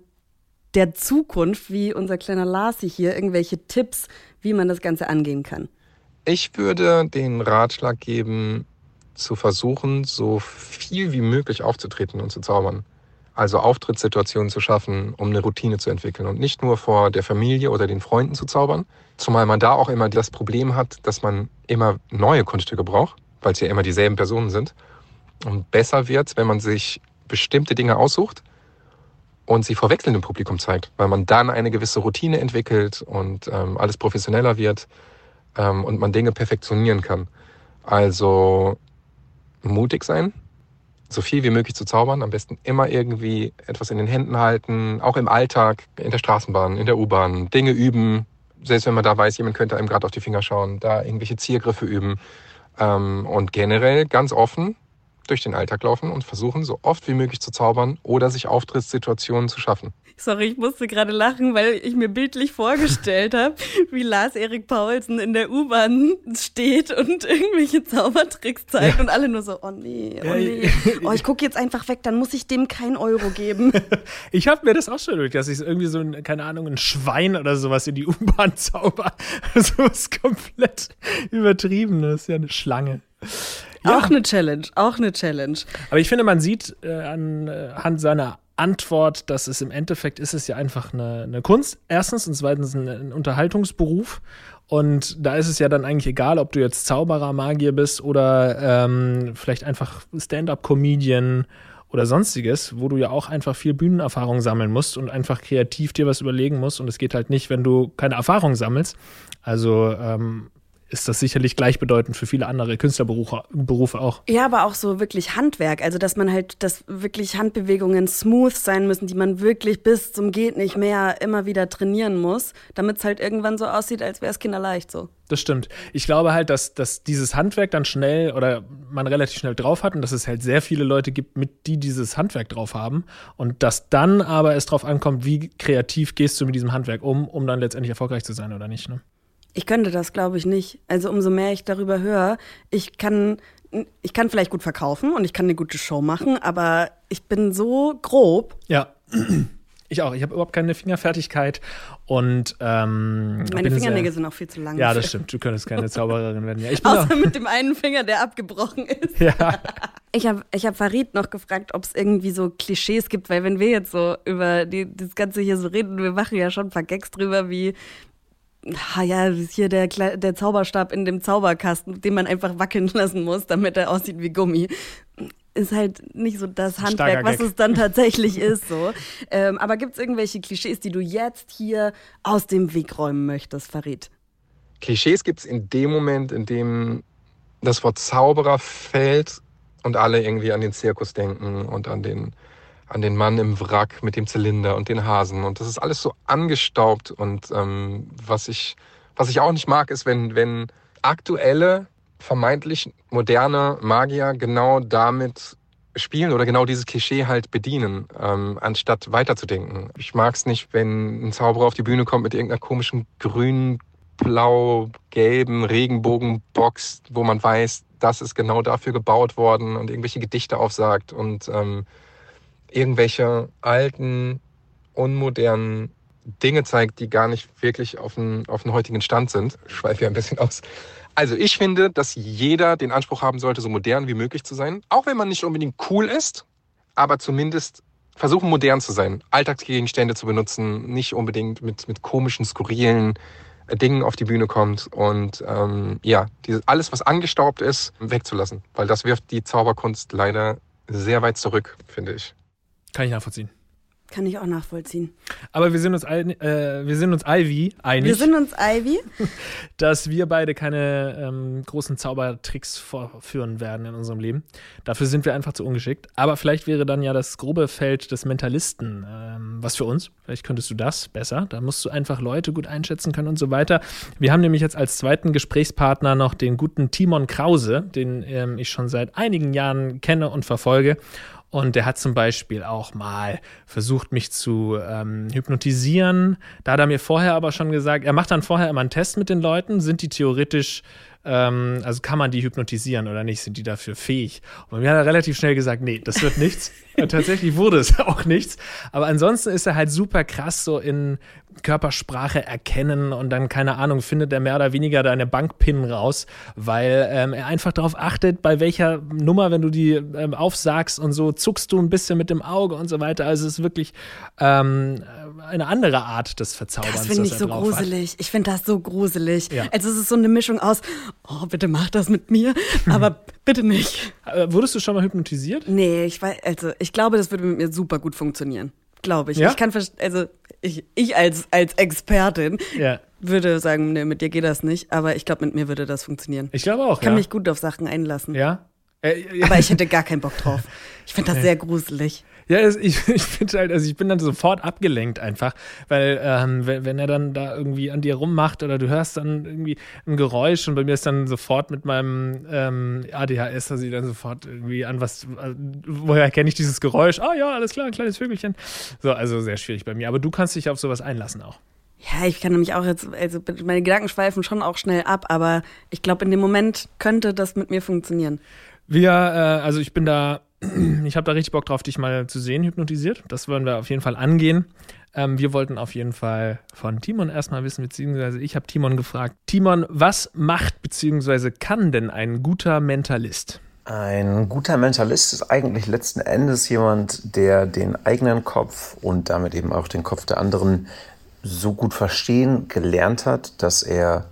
[0.74, 4.08] der Zukunft, wie unser kleiner Larsi hier, irgendwelche Tipps,
[4.42, 5.70] wie man das Ganze angehen kann?
[6.26, 8.66] Ich würde den Ratschlag geben,
[9.16, 12.86] zu versuchen, so viel wie möglich aufzutreten und zu zaubern
[13.40, 17.72] also Auftrittssituationen zu schaffen, um eine Routine zu entwickeln und nicht nur vor der Familie
[17.72, 21.50] oder den Freunden zu zaubern, zumal man da auch immer das Problem hat, dass man
[21.66, 24.76] immer neue Kunststücke braucht, weil es ja immer dieselben Personen sind.
[25.46, 27.00] Und besser wird, wenn man sich
[27.30, 28.44] bestimmte Dinge aussucht
[29.46, 33.78] und sie vor wechselndem Publikum zeigt, weil man dann eine gewisse Routine entwickelt und ähm,
[33.78, 34.90] alles professioneller wird
[35.58, 37.30] ähm, und man Dinge perfektionieren kann.
[37.84, 38.78] Also
[39.62, 40.34] mutig sein,
[41.10, 42.22] so viel wie möglich zu zaubern.
[42.22, 46.78] Am besten immer irgendwie etwas in den Händen halten, auch im Alltag, in der Straßenbahn,
[46.78, 48.26] in der U-Bahn, Dinge üben.
[48.64, 51.36] Selbst wenn man da weiß, jemand könnte einem gerade auf die Finger schauen, da irgendwelche
[51.36, 52.20] Ziergriffe üben.
[52.78, 54.76] Ähm, und generell ganz offen
[55.28, 59.50] durch den Alltag laufen und versuchen, so oft wie möglich zu zaubern oder sich Auftrittssituationen
[59.50, 59.94] zu schaffen.
[60.20, 63.56] Sorry, ich musste gerade lachen, weil ich mir bildlich vorgestellt habe,
[63.92, 69.02] wie Lars Erik Paulsen in der U-Bahn steht und irgendwelche Zaubertricks zeigt ja.
[69.02, 70.70] und alle nur so, oh nee, oh nee.
[71.04, 73.72] Oh, ich gucke jetzt einfach weg, dann muss ich dem kein Euro geben.
[74.34, 76.78] ich habe mir das auch schon durch, dass ich irgendwie so, ein, keine Ahnung, ein
[76.78, 79.14] Schwein oder sowas in die U-Bahn zauber.
[79.56, 80.90] so was komplett
[81.32, 83.00] übertriebenes, ja eine Schlange.
[83.86, 83.98] Ja.
[83.98, 85.60] Auch eine Challenge, auch eine Challenge.
[85.90, 90.34] Aber ich finde, man sieht äh, anhand äh, seiner Antwort, dass es im Endeffekt ist
[90.34, 94.22] es ja einfach eine, eine Kunst, erstens, und zweitens ein, ein, Unterhaltungsberuf.
[94.68, 98.86] Und da ist es ja dann eigentlich egal, ob du jetzt Zauberer, Magier bist oder
[98.86, 101.48] ähm, vielleicht einfach Stand-up-Comedian
[101.92, 106.06] oder sonstiges, wo du ja auch einfach viel Bühnenerfahrung sammeln musst und einfach kreativ dir
[106.06, 106.80] was überlegen musst.
[106.80, 108.96] Und es geht halt nicht, wenn du keine Erfahrung sammelst.
[109.42, 110.52] Also ähm,
[110.90, 114.24] ist das sicherlich gleichbedeutend für viele andere Künstlerberufe Berufe auch.
[114.28, 115.82] Ja, aber auch so wirklich Handwerk.
[115.82, 120.32] Also, dass man halt, dass wirklich Handbewegungen smooth sein müssen, die man wirklich bis zum
[120.32, 124.32] Geht nicht mehr immer wieder trainieren muss, damit es halt irgendwann so aussieht, als wäre
[124.32, 125.10] es kinderleicht so.
[125.28, 125.70] Das stimmt.
[125.94, 129.96] Ich glaube halt, dass, dass dieses Handwerk dann schnell oder man relativ schnell drauf hat
[129.96, 133.06] und dass es halt sehr viele Leute gibt, mit die dieses Handwerk drauf haben
[133.38, 137.28] und dass dann aber es drauf ankommt, wie kreativ gehst du mit diesem Handwerk um,
[137.28, 138.90] um dann letztendlich erfolgreich zu sein oder nicht.
[138.90, 139.02] Ne?
[139.60, 140.80] Ich könnte das, glaube ich, nicht.
[140.88, 142.38] Also umso mehr ich darüber höre,
[142.70, 143.40] ich kann,
[144.02, 147.52] ich kann vielleicht gut verkaufen und ich kann eine gute Show machen, aber ich bin
[147.52, 148.56] so grob.
[148.70, 148.94] Ja.
[149.92, 150.14] Ich auch.
[150.14, 151.62] Ich habe überhaupt keine Fingerfertigkeit
[152.06, 154.78] und ähm, meine Fingernägel sind auch viel zu lang.
[154.78, 155.34] Ja, das stimmt.
[155.34, 156.64] Du könntest keine Zaubererin werden.
[156.64, 159.20] Ja, Außer mit dem einen Finger, der abgebrochen ist.
[159.20, 159.34] Ja.
[160.12, 163.60] Ich habe ich hab Farid noch gefragt, ob es irgendwie so Klischees gibt, weil wenn
[163.60, 166.70] wir jetzt so über die, das Ganze hier so reden, wir machen ja schon ein
[166.72, 167.76] paar Gags drüber, wie
[168.96, 173.46] ah ja, hier der, der Zauberstab in dem Zauberkasten, den man einfach wackeln lassen muss,
[173.46, 174.68] damit er aussieht wie Gummi.
[175.54, 178.68] Ist halt nicht so das Handwerk, was es dann tatsächlich ist.
[178.68, 178.94] So.
[179.32, 181.94] Ähm, aber gibt es irgendwelche Klischees, die du jetzt hier
[182.24, 184.10] aus dem Weg räumen möchtest, Farid?
[184.82, 187.04] Klischees gibt es in dem Moment, in dem
[187.62, 189.42] das Wort Zauberer fällt
[189.84, 192.34] und alle irgendwie an den Zirkus denken und an den
[192.90, 195.44] an den Mann im Wrack mit dem Zylinder und den Hasen.
[195.44, 197.12] Und das ist alles so angestaubt.
[197.12, 198.76] Und ähm, was, ich,
[199.16, 200.68] was ich auch nicht mag, ist, wenn, wenn
[201.02, 201.88] aktuelle,
[202.20, 205.56] vermeintlich moderne Magier genau damit
[205.96, 209.90] spielen oder genau dieses Klischee halt bedienen, ähm, anstatt weiterzudenken.
[209.98, 213.80] Ich mag es nicht, wenn ein Zauberer auf die Bühne kommt mit irgendeiner komischen grünen,
[214.18, 220.58] blau, gelben Regenbogenbox, wo man weiß, das ist genau dafür gebaut worden und irgendwelche Gedichte
[220.58, 221.86] aufsagt und ähm,
[222.72, 224.40] irgendwelche alten,
[224.94, 225.92] unmodernen
[226.44, 229.58] Dinge zeigt, die gar nicht wirklich auf den, auf den heutigen Stand sind.
[229.68, 230.62] Ich schweife ja ein bisschen aus.
[231.16, 234.82] Also ich finde, dass jeder den Anspruch haben sollte, so modern wie möglich zu sein.
[234.90, 236.46] Auch wenn man nicht unbedingt cool ist,
[236.96, 237.84] aber zumindest
[238.16, 239.24] versuchen modern zu sein.
[239.32, 243.16] Alltagsgegenstände zu benutzen, nicht unbedingt mit, mit komischen, skurrilen
[243.68, 244.88] äh, Dingen auf die Bühne kommt.
[244.94, 248.62] Und ähm, ja, dieses, alles, was angestaubt ist, wegzulassen.
[248.74, 252.36] Weil das wirft die Zauberkunst leider sehr weit zurück, finde ich.
[252.94, 253.50] Kann ich nachvollziehen.
[254.12, 255.14] Kann ich auch nachvollziehen.
[255.52, 258.06] Aber wir sind uns, äh, wir sind uns Ivy einig.
[258.06, 259.00] Wir sind uns Ivy.
[259.78, 264.44] dass wir beide keine ähm, großen Zaubertricks vorführen werden in unserem Leben.
[264.84, 266.08] Dafür sind wir einfach zu ungeschickt.
[266.16, 270.10] Aber vielleicht wäre dann ja das grobe Feld des Mentalisten ähm, was für uns.
[270.24, 271.46] Vielleicht könntest du das besser.
[271.50, 273.80] Da musst du einfach Leute gut einschätzen können und so weiter.
[274.18, 278.70] Wir haben nämlich jetzt als zweiten Gesprächspartner noch den guten Timon Krause, den ähm, ich
[278.70, 280.98] schon seit einigen Jahren kenne und verfolge.
[281.52, 286.38] Und der hat zum Beispiel auch mal versucht, mich zu ähm, hypnotisieren.
[286.64, 289.18] Da hat er mir vorher aber schon gesagt, er macht dann vorher immer einen Test
[289.18, 290.84] mit den Leuten, sind die theoretisch
[291.26, 293.42] ähm, also kann man die hypnotisieren oder nicht?
[293.42, 294.42] Sind die dafür fähig?
[294.70, 296.72] Und mir hat er relativ schnell gesagt, nee, das wird nichts.
[296.98, 298.58] Und tatsächlich wurde es auch nichts.
[298.92, 301.18] Aber ansonsten ist er halt super krass so in
[301.64, 307.08] Körpersprache erkennen und dann, keine Ahnung, findet er mehr oder weniger deine Bankpin raus, weil
[307.12, 311.32] ähm, er einfach darauf achtet, bei welcher Nummer, wenn du die ähm, aufsagst und so,
[311.32, 313.26] zuckst du ein bisschen mit dem Auge und so weiter.
[313.26, 313.94] Also es ist wirklich
[314.40, 315.04] ähm,
[315.48, 316.96] eine andere Art des Verzauberns.
[316.96, 318.14] Das finde ich so gruselig.
[318.14, 318.22] Hat.
[318.22, 319.52] Ich finde das so gruselig.
[319.52, 319.66] Ja.
[319.72, 320.82] Also es ist so eine Mischung aus,
[321.28, 322.54] oh, bitte mach das mit mir,
[322.90, 324.14] aber bitte nicht.
[324.26, 325.68] Äh, wurdest du schon mal hypnotisiert?
[325.68, 328.72] Nee, ich weiß, also ich glaube, das würde mit mir super gut funktionieren.
[329.02, 329.38] Glaube ich.
[329.38, 329.50] Ja?
[329.50, 330.26] Ich kann, also
[330.62, 333.00] ich, ich als, als Expertin ja.
[333.20, 336.04] würde sagen, nee, mit dir geht das nicht, aber ich glaube, mit mir würde das
[336.04, 336.50] funktionieren.
[336.52, 336.96] Ich glaube auch.
[336.96, 337.18] Ich kann ja.
[337.18, 338.36] mich gut auf Sachen einlassen.
[338.36, 338.66] Ja.
[339.02, 340.62] Äh, aber ich hätte gar keinen Bock drauf.
[341.06, 342.24] Ich finde das sehr gruselig.
[342.50, 345.54] Ja, ich, ich finde halt, also ich bin dann sofort abgelenkt einfach,
[345.88, 349.46] weil ähm, wenn, wenn er dann da irgendwie an dir rummacht oder du hörst dann
[349.46, 353.92] irgendwie ein Geräusch und bei mir ist dann sofort mit meinem ähm, ADHS, dass ich
[353.92, 355.54] dann sofort irgendwie an was, äh,
[355.86, 357.20] woher erkenne ich dieses Geräusch?
[357.20, 358.56] Ah ja, alles klar, ein kleines Vögelchen.
[359.00, 360.08] So, also sehr schwierig bei mir.
[360.08, 361.60] Aber du kannst dich auf sowas einlassen auch.
[362.00, 365.62] Ja, ich kann nämlich auch jetzt, also meine Gedanken schweifen schon auch schnell ab, aber
[365.92, 368.40] ich glaube, in dem Moment könnte das mit mir funktionieren.
[368.88, 370.42] Wir, äh, also ich bin da
[371.06, 373.24] ich habe da richtig Bock drauf, dich mal zu sehen, hypnotisiert.
[373.28, 374.66] Das wollen wir auf jeden Fall angehen.
[375.14, 379.36] Ähm, wir wollten auf jeden Fall von Timon erstmal wissen, beziehungsweise ich habe Timon gefragt.
[379.48, 383.60] Timon, was macht beziehungsweise kann denn ein guter Mentalist?
[383.86, 389.74] Ein guter Mentalist ist eigentlich letzten Endes jemand, der den eigenen Kopf und damit eben
[389.74, 390.88] auch den Kopf der anderen
[391.42, 394.26] so gut verstehen gelernt hat, dass er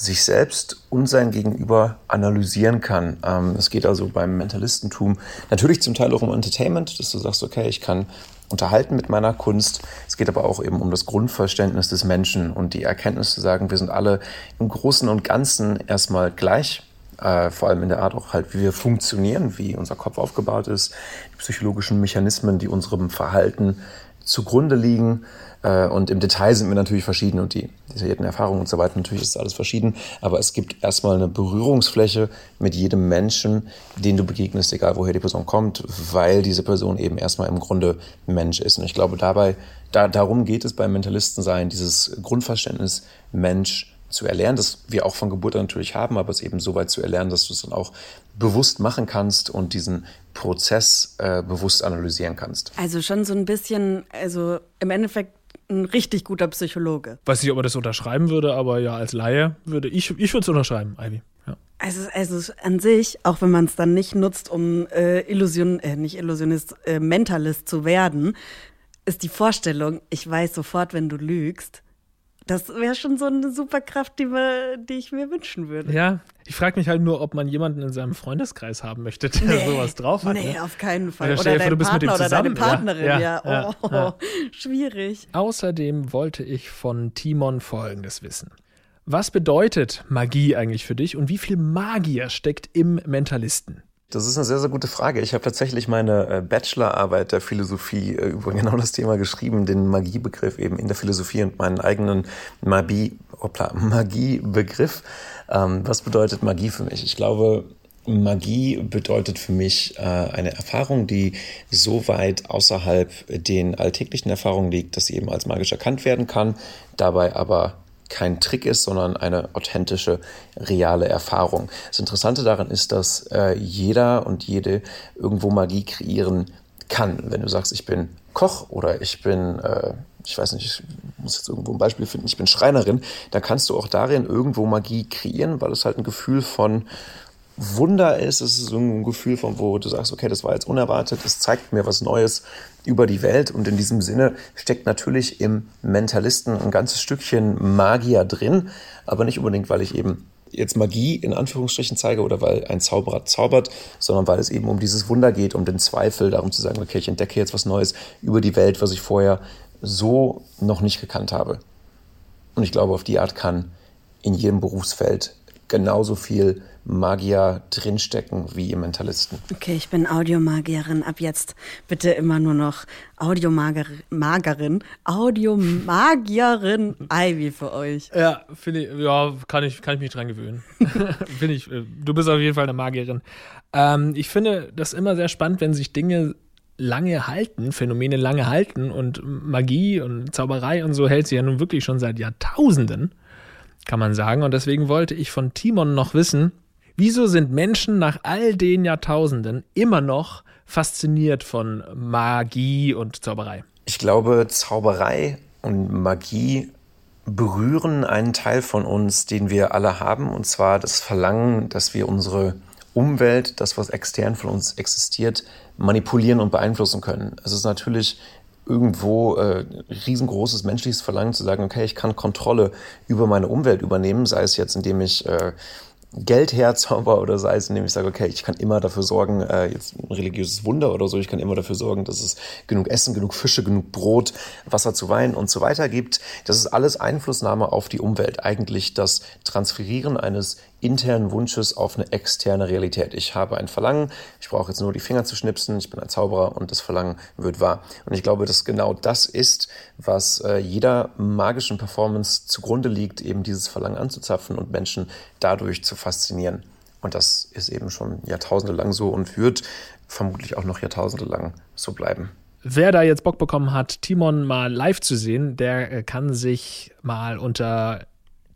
[0.00, 3.18] sich selbst und sein Gegenüber analysieren kann.
[3.22, 5.18] Ähm, es geht also beim Mentalistentum
[5.50, 8.06] natürlich zum Teil auch um Entertainment, dass du sagst, okay, ich kann
[8.48, 9.82] unterhalten mit meiner Kunst.
[10.08, 13.70] Es geht aber auch eben um das Grundverständnis des Menschen und die Erkenntnis zu sagen,
[13.70, 14.20] wir sind alle
[14.58, 16.82] im Großen und Ganzen erstmal gleich.
[17.20, 20.66] Äh, vor allem in der Art auch halt, wie wir funktionieren, wie unser Kopf aufgebaut
[20.66, 20.94] ist,
[21.34, 23.82] die psychologischen Mechanismen, die unserem Verhalten
[24.24, 25.26] zugrunde liegen.
[25.62, 28.96] Äh, und im Detail sind wir natürlich verschieden und die detaillierten Erfahrungen und so weiter,
[28.96, 29.94] natürlich ist alles verschieden.
[30.20, 35.20] Aber es gibt erstmal eine Berührungsfläche mit jedem Menschen, den du begegnest, egal woher die
[35.20, 38.78] Person kommt, weil diese Person eben erstmal im Grunde Mensch ist.
[38.78, 39.56] Und ich glaube, dabei,
[39.92, 45.30] da, darum geht es beim Mentalistensein, dieses Grundverständnis Mensch zu erlernen, das wir auch von
[45.30, 47.72] Geburt an natürlich haben, aber es eben so weit zu erlernen, dass du es dann
[47.72, 47.92] auch
[48.38, 52.72] bewusst machen kannst und diesen Prozess äh, bewusst analysieren kannst.
[52.76, 55.39] Also schon so ein bisschen, also im Endeffekt
[55.70, 57.18] ein richtig guter Psychologe.
[57.24, 60.42] Weiß nicht, ob er das unterschreiben würde, aber ja, als Laie würde ich, ich würde
[60.42, 61.22] es unterschreiben, Ivy.
[61.46, 61.56] Ja.
[61.78, 65.96] Also, also an sich, auch wenn man es dann nicht nutzt, um äh, Illusion, äh,
[65.96, 68.36] nicht Illusionist, äh, Mentalist zu werden,
[69.04, 71.82] ist die Vorstellung, ich weiß sofort, wenn du lügst,
[72.50, 75.92] das wäre schon so eine Superkraft, die, wir, die ich mir wünschen würde.
[75.92, 79.42] Ja, ich frage mich halt nur, ob man jemanden in seinem Freundeskreis haben möchte, der
[79.42, 80.34] nee, sowas drauf hat.
[80.34, 80.62] Nee, ne?
[80.64, 81.38] auf keinen Fall.
[81.38, 83.20] Oder, dein vor, Partner oder deine Partnerin, ja.
[83.20, 83.42] ja.
[83.44, 83.74] ja.
[83.82, 84.14] Oh, ja.
[84.50, 85.28] schwierig.
[85.30, 88.50] Außerdem wollte ich von Timon Folgendes wissen.
[89.06, 93.84] Was bedeutet Magie eigentlich für dich und wie viel Magier steckt im Mentalisten?
[94.10, 95.20] Das ist eine sehr, sehr gute Frage.
[95.20, 99.86] Ich habe tatsächlich meine äh, Bachelorarbeit der Philosophie äh, über genau das Thema geschrieben, den
[99.86, 102.26] Magiebegriff eben in der Philosophie und meinen eigenen
[102.60, 105.04] Magiebegriff.
[105.48, 107.04] Ähm, was bedeutet Magie für mich?
[107.04, 107.64] Ich glaube,
[108.04, 111.34] Magie bedeutet für mich äh, eine Erfahrung, die
[111.70, 116.56] so weit außerhalb den alltäglichen Erfahrungen liegt, dass sie eben als magisch erkannt werden kann,
[116.96, 117.76] dabei aber
[118.10, 120.20] kein Trick ist, sondern eine authentische,
[120.56, 121.70] reale Erfahrung.
[121.88, 124.82] Das Interessante daran ist, dass äh, jeder und jede
[125.14, 126.46] irgendwo Magie kreieren
[126.88, 127.30] kann.
[127.30, 129.94] Wenn du sagst, ich bin Koch oder ich bin, äh,
[130.26, 130.82] ich weiß nicht, ich
[131.18, 134.66] muss jetzt irgendwo ein Beispiel finden, ich bin Schreinerin, dann kannst du auch darin irgendwo
[134.66, 136.86] Magie kreieren, weil es halt ein Gefühl von
[137.56, 138.40] Wunder ist.
[138.40, 141.38] Es ist so ein Gefühl von, wo du sagst, okay, das war jetzt unerwartet, es
[141.38, 142.42] zeigt mir was Neues
[142.84, 143.50] über die Welt.
[143.50, 148.70] Und in diesem Sinne steckt natürlich im Mentalisten ein ganzes Stückchen Magier drin,
[149.06, 153.24] aber nicht unbedingt, weil ich eben jetzt Magie in Anführungsstrichen zeige oder weil ein Zauberer
[153.24, 156.82] zaubert, sondern weil es eben um dieses Wunder geht, um den Zweifel, darum zu sagen,
[156.82, 159.40] okay, ich entdecke jetzt was Neues über die Welt, was ich vorher
[159.80, 161.60] so noch nicht gekannt habe.
[162.54, 163.70] Und ich glaube, auf die Art kann
[164.22, 165.34] in jedem Berufsfeld
[165.70, 169.38] genauso viel Magier drinstecken wie im Mentalisten.
[169.52, 171.02] Okay, ich bin Audiomagierin.
[171.02, 171.54] Ab jetzt
[171.88, 172.84] bitte immer nur noch
[173.16, 178.10] Audiomagerin, Audiomagierin Ivy für euch.
[178.14, 180.62] Ja, finde ich, ja, kann ich, kann ich mich dran gewöhnen.
[181.38, 183.22] finde ich, äh, du bist auf jeden Fall eine Magierin.
[183.72, 186.34] Ähm, ich finde das immer sehr spannend, wenn sich Dinge
[186.76, 191.60] lange halten, Phänomene lange halten und Magie und Zauberei und so hält sie ja nun
[191.60, 193.12] wirklich schon seit Jahrtausenden
[193.86, 194.42] kann man sagen.
[194.42, 196.52] Und deswegen wollte ich von Timon noch wissen,
[196.96, 203.64] wieso sind Menschen nach all den Jahrtausenden immer noch fasziniert von Magie und Zauberei?
[203.86, 206.70] Ich glaube, Zauberei und Magie
[207.26, 212.08] berühren einen Teil von uns, den wir alle haben, und zwar das Verlangen, dass wir
[212.08, 212.56] unsere
[212.92, 215.44] Umwelt, das, was extern von uns existiert,
[215.76, 217.36] manipulieren und beeinflussen können.
[217.44, 218.18] Es ist natürlich
[218.66, 219.64] irgendwo äh,
[220.06, 222.72] riesengroßes menschliches Verlangen zu sagen, okay, ich kann Kontrolle
[223.08, 225.52] über meine Umwelt übernehmen, sei es jetzt, indem ich äh,
[226.12, 229.66] Geld herzauber oder sei es, indem ich sage, okay, ich kann immer dafür sorgen, äh,
[229.66, 233.14] jetzt ein religiöses Wunder oder so, ich kann immer dafür sorgen, dass es genug Essen,
[233.14, 234.32] genug Fische, genug Brot,
[234.66, 236.20] Wasser zu Wein und so weiter gibt.
[236.46, 238.44] Das ist alles Einflussnahme auf die Umwelt.
[238.44, 243.14] Eigentlich das Transferieren eines internen Wunsches auf eine externe Realität.
[243.14, 246.08] Ich habe ein Verlangen, ich brauche jetzt nur die Finger zu schnipsen, ich bin ein
[246.08, 247.82] Zauberer und das Verlangen wird wahr.
[248.06, 253.42] Und ich glaube, dass genau das ist, was äh, jeder magischen Performance zugrunde liegt, eben
[253.42, 256.64] dieses Verlangen anzuzapfen und Menschen dadurch zu faszinieren.
[257.00, 259.62] Und das ist eben schon jahrtausende lang so und wird
[260.06, 262.30] vermutlich auch noch jahrtausende lang so bleiben.
[262.62, 266.92] Wer da jetzt Bock bekommen hat, Timon mal live zu sehen, der äh, kann sich
[267.00, 268.06] mal unter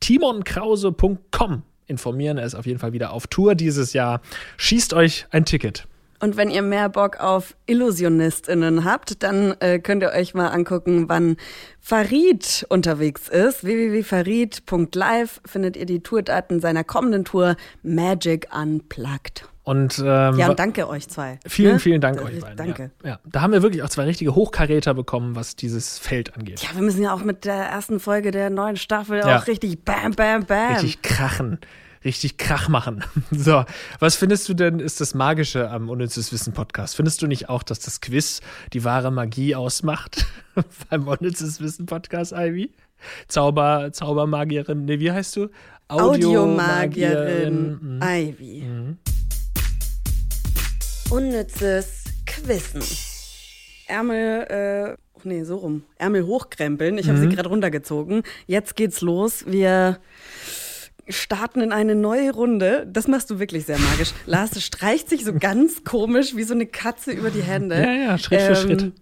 [0.00, 2.38] timonkrause.com informieren.
[2.38, 4.20] Er ist auf jeden Fall wieder auf Tour dieses Jahr.
[4.57, 5.87] Schießt euch ein Ticket.
[6.20, 11.09] Und wenn ihr mehr Bock auf IllusionistInnen habt, dann äh, könnt ihr euch mal angucken,
[11.09, 11.37] wann
[11.81, 13.64] Farid unterwegs ist.
[13.64, 19.54] www.farid.live findet ihr die Tourdaten seiner kommenden Tour Magic Unplugged.
[19.64, 21.38] Und, ähm, ja, und danke euch zwei.
[21.46, 21.81] Vielen, ne?
[21.81, 22.57] vielen Dank Das- euch beiden.
[22.59, 22.90] Danke.
[23.03, 23.11] Ja.
[23.11, 26.61] ja, da haben wir wirklich auch zwei richtige Hochkaräter bekommen, was dieses Feld angeht.
[26.62, 29.38] Ja, wir müssen ja auch mit der ersten Folge der neuen Staffel Ja.
[29.38, 30.72] auch richtig bam, bam, bam.
[30.74, 31.59] Richtig krachen.
[32.05, 33.02] Richtig Krach machen.
[33.31, 33.65] So,
[33.98, 36.96] was findest du denn ist das Magische am Unnützes Wissen Podcast?
[36.96, 38.40] Findest du nicht auch, dass das Quiz
[38.75, 40.27] die wahre Magie ausmacht
[40.90, 42.71] beim Unnützes Wissen Podcast, Ivy?
[43.29, 45.48] Zauber, Zaubermagierin, nee, wie heißt du?
[45.88, 48.98] Audiomagierin Mhm.
[51.15, 52.83] Unnützes Quissen.
[53.87, 55.85] Ärmel, äh, oh nee, so rum.
[55.96, 56.98] Ärmel hochkrempeln.
[56.98, 57.23] Ich habe Mhm.
[57.31, 58.25] sie gerade runtergezogen.
[58.48, 59.44] Jetzt geht's los.
[59.46, 60.00] Wir
[61.08, 62.88] starten in eine neue Runde.
[62.90, 64.10] Das machst du wirklich sehr magisch.
[64.27, 67.77] Lars streicht sich so ganz komisch wie so eine Katze über die Hände.
[67.81, 68.92] Ja, ja, Schritt für Schritt.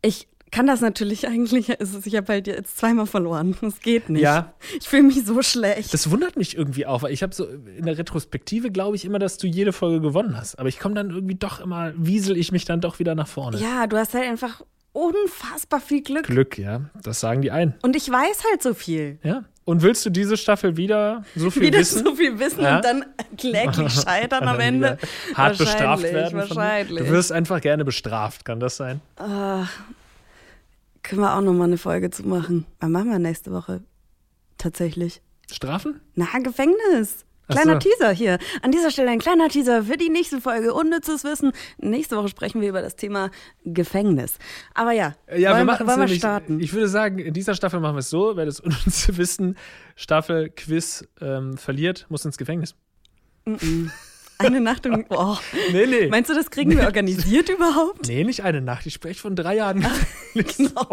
[0.00, 3.56] Ich kann das natürlich eigentlich, es ich habe halt jetzt zweimal verloren.
[3.60, 4.22] Das geht nicht.
[4.22, 4.52] Ja.
[4.80, 5.92] Ich fühle mich so schlecht.
[5.92, 9.18] Das wundert mich irgendwie auch, weil ich habe so in der Retrospektive glaube ich immer,
[9.18, 10.58] dass du jede Folge gewonnen hast.
[10.58, 13.58] Aber ich komme dann irgendwie doch immer, wiesel ich mich dann doch wieder nach vorne.
[13.58, 16.24] ja, du hast halt einfach unfassbar viel Glück.
[16.26, 16.80] Glück, ja.
[17.02, 17.74] Das sagen die einen.
[17.82, 19.18] Und ich weiß halt so viel.
[19.22, 19.44] Ja.
[19.64, 22.02] Und willst du diese Staffel wieder so viel Wieder wissen?
[22.04, 22.76] so viel wissen Ja.
[22.76, 23.04] und dann
[23.36, 24.96] kläglich scheitern am Ende.
[25.34, 26.38] Hart bestraft Wahrscheinlich, werden.
[26.38, 27.04] Wahrscheinlich.
[27.06, 29.00] Du wirst einfach gerne bestraft, kann das sein?
[31.08, 32.66] Können wir auch noch mal eine Folge zu machen.
[32.80, 33.82] Was machen wir nächste Woche?
[34.58, 35.22] Tatsächlich.
[35.50, 36.02] Strafen?
[36.14, 37.24] Na, Gefängnis.
[37.48, 37.88] Kleiner so.
[37.88, 38.38] Teaser hier.
[38.60, 40.74] An dieser Stelle ein kleiner Teaser für die nächste Folge.
[40.74, 41.52] Unnützes Wissen.
[41.78, 43.30] Nächste Woche sprechen wir über das Thema
[43.64, 44.36] Gefängnis.
[44.74, 46.60] Aber ja, Ja, wollen wir machen wollen wir starten.
[46.60, 49.56] Ich würde sagen, in dieser Staffel machen wir es so, wer das unnütze Wissen
[49.96, 52.74] Staffel Quiz ähm, verliert, muss ins Gefängnis.
[54.38, 55.06] Eine Nacht und.
[55.10, 55.36] Oh.
[55.72, 56.06] Nee, nee.
[56.08, 58.06] Meinst du, das kriegen wir organisiert überhaupt?
[58.06, 58.86] nee, nicht eine Nacht.
[58.86, 59.84] Ich spreche von drei Jahren.
[60.34, 60.86] Genau.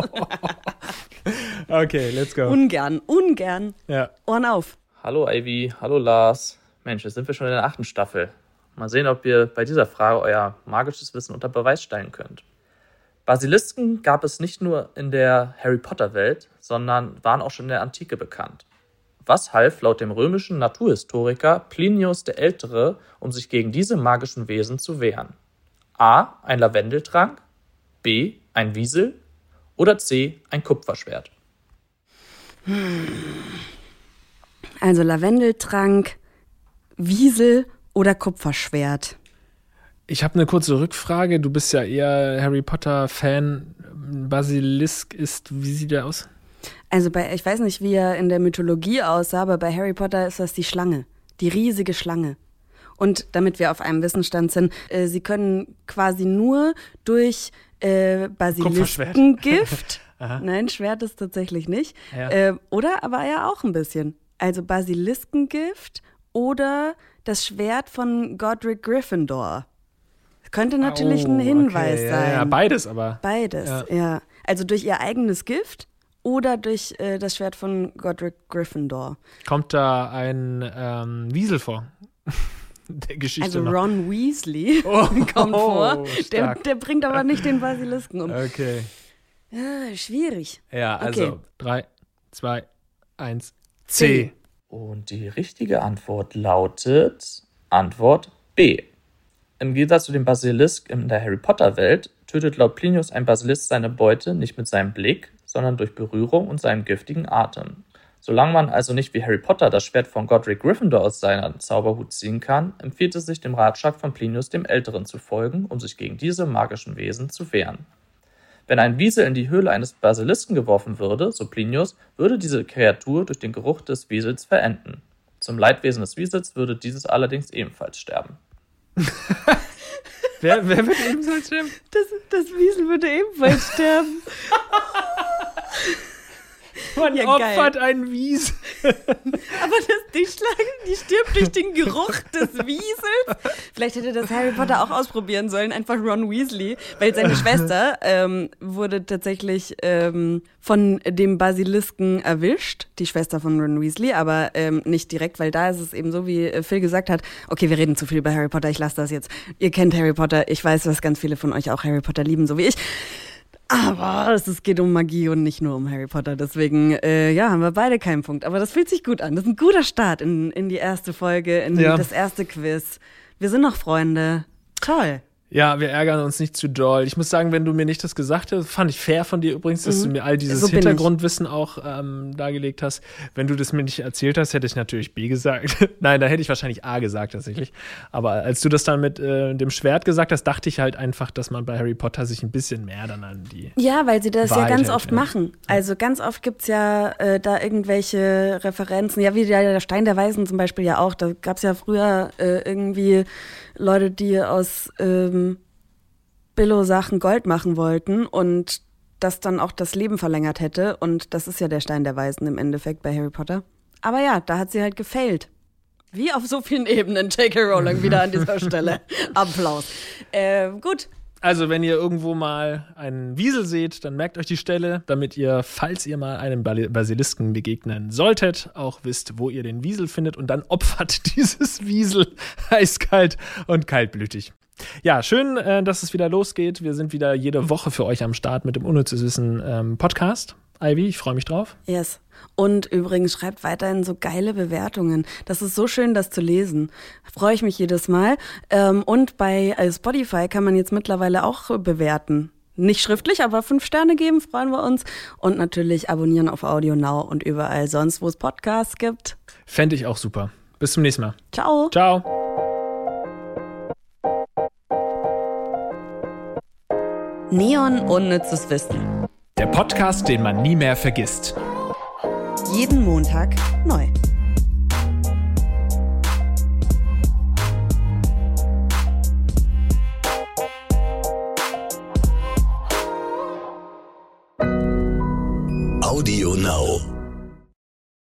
[1.67, 2.47] okay, let's go.
[2.47, 3.75] Ungern, ungern.
[3.87, 4.09] ja.
[4.25, 4.77] Ohren auf.
[5.03, 6.57] Hallo Ivy, hallo Lars.
[6.83, 8.29] Mensch, jetzt sind wir schon in der achten Staffel.
[8.75, 12.43] Mal sehen, ob ihr bei dieser Frage euer magisches Wissen unter Beweis stellen könnt.
[13.25, 17.69] Basilisken gab es nicht nur in der Harry Potter Welt, sondern waren auch schon in
[17.69, 18.65] der Antike bekannt.
[19.25, 24.77] Was half laut dem römischen Naturhistoriker Plinius der Ältere, um sich gegen diese magischen Wesen
[24.77, 25.29] zu wehren?
[25.97, 26.35] A.
[26.43, 27.41] Ein Lavendeltrank,
[28.03, 28.35] B.
[28.53, 29.15] Ein Wiesel
[29.75, 30.41] oder C.
[30.49, 31.31] Ein Kupferschwert?
[34.79, 36.17] Also Lavendeltrank,
[36.97, 39.17] Wiesel oder Kupferschwert.
[40.07, 41.39] Ich habe eine kurze Rückfrage.
[41.39, 43.75] Du bist ja eher Harry Potter-Fan.
[44.29, 46.29] Basilisk ist, wie sieht der aus?
[46.95, 50.27] Also bei, ich weiß nicht, wie er in der Mythologie aussah, aber bei Harry Potter
[50.27, 51.05] ist das die Schlange.
[51.41, 52.37] Die riesige Schlange.
[52.95, 56.73] Und damit wir auf einem Wissensstand sind, äh, sie können quasi nur
[57.03, 58.29] durch äh.
[58.29, 62.29] Basiliskengift, nein, Schwert ist tatsächlich nicht, Ja.
[62.29, 64.15] äh, oder aber ja auch ein bisschen.
[64.37, 69.65] Also Basiliskengift oder das Schwert von Godric Gryffindor.
[70.51, 72.09] Könnte natürlich ein Oh, Hinweis okay.
[72.09, 72.27] sein.
[72.29, 73.19] Ja, ja, beides aber.
[73.21, 73.83] Beides, Ja.
[73.89, 74.21] ja.
[74.47, 75.89] Also durch ihr eigenes Gift
[76.25, 79.17] oder durch äh, das Schwert von Godric Gryffindor.
[79.45, 81.85] Kommt da ein ähm, Wiesel vor?
[82.87, 83.71] der Geschichte Also noch.
[83.71, 85.99] Ron Weasley Oh, kommt vor.
[85.99, 88.31] oh, Der, der bringt aber nicht den Basilisken um.
[88.31, 88.81] Okay.
[89.53, 90.61] Ah, schwierig.
[90.71, 91.37] Ja, also Okay.
[91.59, 91.85] 3,
[92.31, 92.63] 2,
[93.17, 93.53] 1,
[93.87, 94.05] C.
[94.07, 94.33] C.
[94.67, 98.81] Und die richtige Antwort lautet Antwort B.
[99.59, 103.67] Im Gegensatz zu dem Basilisk in der Harry Potter Welt tötet laut Plinius ein Basilisk
[103.67, 107.85] seine Beute nicht mit seinem Blick, sondern durch Berührung und seinem giftigen Atem.
[108.19, 112.11] Solange man also nicht wie Harry Potter das Schwert von Godric Gryffindor aus seiner Zauberhut
[112.11, 115.95] ziehen kann, empfiehlt es sich dem Ratschlag von Plinius dem Älteren zu folgen, um sich
[115.95, 117.85] gegen diese magischen Wesen zu wehren.
[118.67, 123.25] Wenn ein Wiesel in die Höhle eines Basilisken geworfen würde, so Plinius, würde diese Kreatur
[123.25, 125.01] durch den Geruch des Wiesels verenden.
[125.39, 128.37] Zum Leidwesen des Wiesels würde dieses allerdings ebenfalls sterben.
[130.41, 131.71] Wer, wer wird ebenfalls sterben?
[131.91, 134.21] Das, das Wiesel würde ebenfalls sterben.
[136.95, 138.55] Man Ja, opfert einen Wiesel.
[138.83, 143.55] Aber das, die Schlange, die stirbt durch den Geruch des Wiesels.
[143.73, 148.49] Vielleicht hätte das Harry Potter auch ausprobieren sollen, einfach Ron Weasley, weil seine Schwester ähm,
[148.59, 155.11] wurde tatsächlich ähm, von dem Basilisken erwischt, die Schwester von Ron Weasley, aber ähm, nicht
[155.11, 157.95] direkt, weil da ist es eben so, wie äh, Phil gesagt hat, okay, wir reden
[157.95, 159.29] zu viel über Harry Potter, ich lasse das jetzt.
[159.59, 162.47] Ihr kennt Harry Potter, ich weiß, dass ganz viele von euch auch Harry Potter lieben,
[162.47, 162.75] so wie ich.
[163.67, 166.35] Aber es geht um Magie und nicht nur um Harry Potter.
[166.35, 168.45] Deswegen, äh, ja, haben wir beide keinen Punkt.
[168.45, 169.35] Aber das fühlt sich gut an.
[169.35, 171.97] Das ist ein guter Start in, in die erste Folge, in Ja.
[171.97, 172.99] das erste Quiz.
[173.39, 174.45] Wir sind noch Freunde.
[174.81, 175.21] Toll.
[175.51, 177.03] Ja, wir ärgern uns nicht zu doll.
[177.03, 179.53] Ich muss sagen, wenn du mir nicht das gesagt hast, fand ich fair von dir
[179.53, 180.03] übrigens, dass mhm.
[180.03, 183.03] du mir all dieses so Hintergrundwissen auch ähm, dargelegt hast.
[183.35, 185.87] Wenn du das mir nicht erzählt hast, hätte ich natürlich B gesagt.
[185.99, 187.73] Nein, da hätte ich wahrscheinlich A gesagt tatsächlich.
[188.11, 191.29] Aber als du das dann mit äh, dem Schwert gesagt hast, dachte ich halt einfach,
[191.29, 193.71] dass man bei Harry Potter sich ein bisschen mehr dann an die.
[193.77, 195.15] Ja, weil sie das Wahrheit ja ganz hält, oft ja.
[195.15, 195.51] machen.
[195.67, 199.21] Also ganz oft gibt's ja äh, da irgendwelche Referenzen.
[199.21, 201.13] Ja, wie der, der Stein der Weisen zum Beispiel ja auch.
[201.13, 203.25] Da gab's ja früher äh, irgendwie
[203.77, 205.57] Leute, die aus ähm,
[206.55, 208.81] Billo-Sachen Gold machen wollten und
[209.19, 210.97] das dann auch das Leben verlängert hätte.
[210.97, 213.63] Und das ist ja der Stein der Weisen im Endeffekt bei Harry Potter.
[214.01, 215.49] Aber ja, da hat sie halt gefailt.
[216.11, 217.59] Wie auf so vielen Ebenen, J.K.
[217.61, 219.01] Rowling wieder an dieser Stelle.
[219.33, 219.85] Applaus.
[220.31, 221.09] Äh, gut,
[221.45, 225.61] also, wenn ihr irgendwo mal einen Wiesel seht, dann merkt euch die Stelle, damit ihr,
[225.61, 230.47] falls ihr mal einem Basilisken begegnen solltet, auch wisst, wo ihr den Wiesel findet und
[230.47, 232.33] dann opfert dieses Wiesel
[232.71, 233.37] eiskalt
[233.67, 234.53] und kaltblütig.
[235.03, 236.81] Ja, schön, äh, dass es wieder losgeht.
[236.81, 240.55] Wir sind wieder jede Woche für euch am Start mit dem Unnützes Wissen ähm, Podcast.
[240.81, 241.77] Ivy, ich freue mich drauf.
[241.85, 242.19] Yes.
[242.55, 245.25] Und übrigens schreibt weiterhin so geile Bewertungen.
[245.45, 246.91] Das ist so schön, das zu lesen.
[247.33, 248.37] Freue ich mich jedes Mal.
[248.69, 252.51] Ähm, und bei äh, Spotify kann man jetzt mittlerweile auch bewerten.
[252.77, 255.03] Nicht schriftlich, aber fünf Sterne geben, freuen wir uns.
[255.37, 259.37] Und natürlich abonnieren auf Audio Now und überall sonst, wo es Podcasts gibt.
[259.65, 260.51] Fände ich auch super.
[260.79, 261.35] Bis zum nächsten Mal.
[261.53, 261.89] Ciao.
[261.89, 262.23] Ciao.
[267.49, 269.27] Neon Unnützes Wissen.
[269.57, 271.55] Der Podcast, den man nie mehr vergisst.
[272.73, 274.07] Jeden Montag neu.
[286.01, 287.14] Audio Now.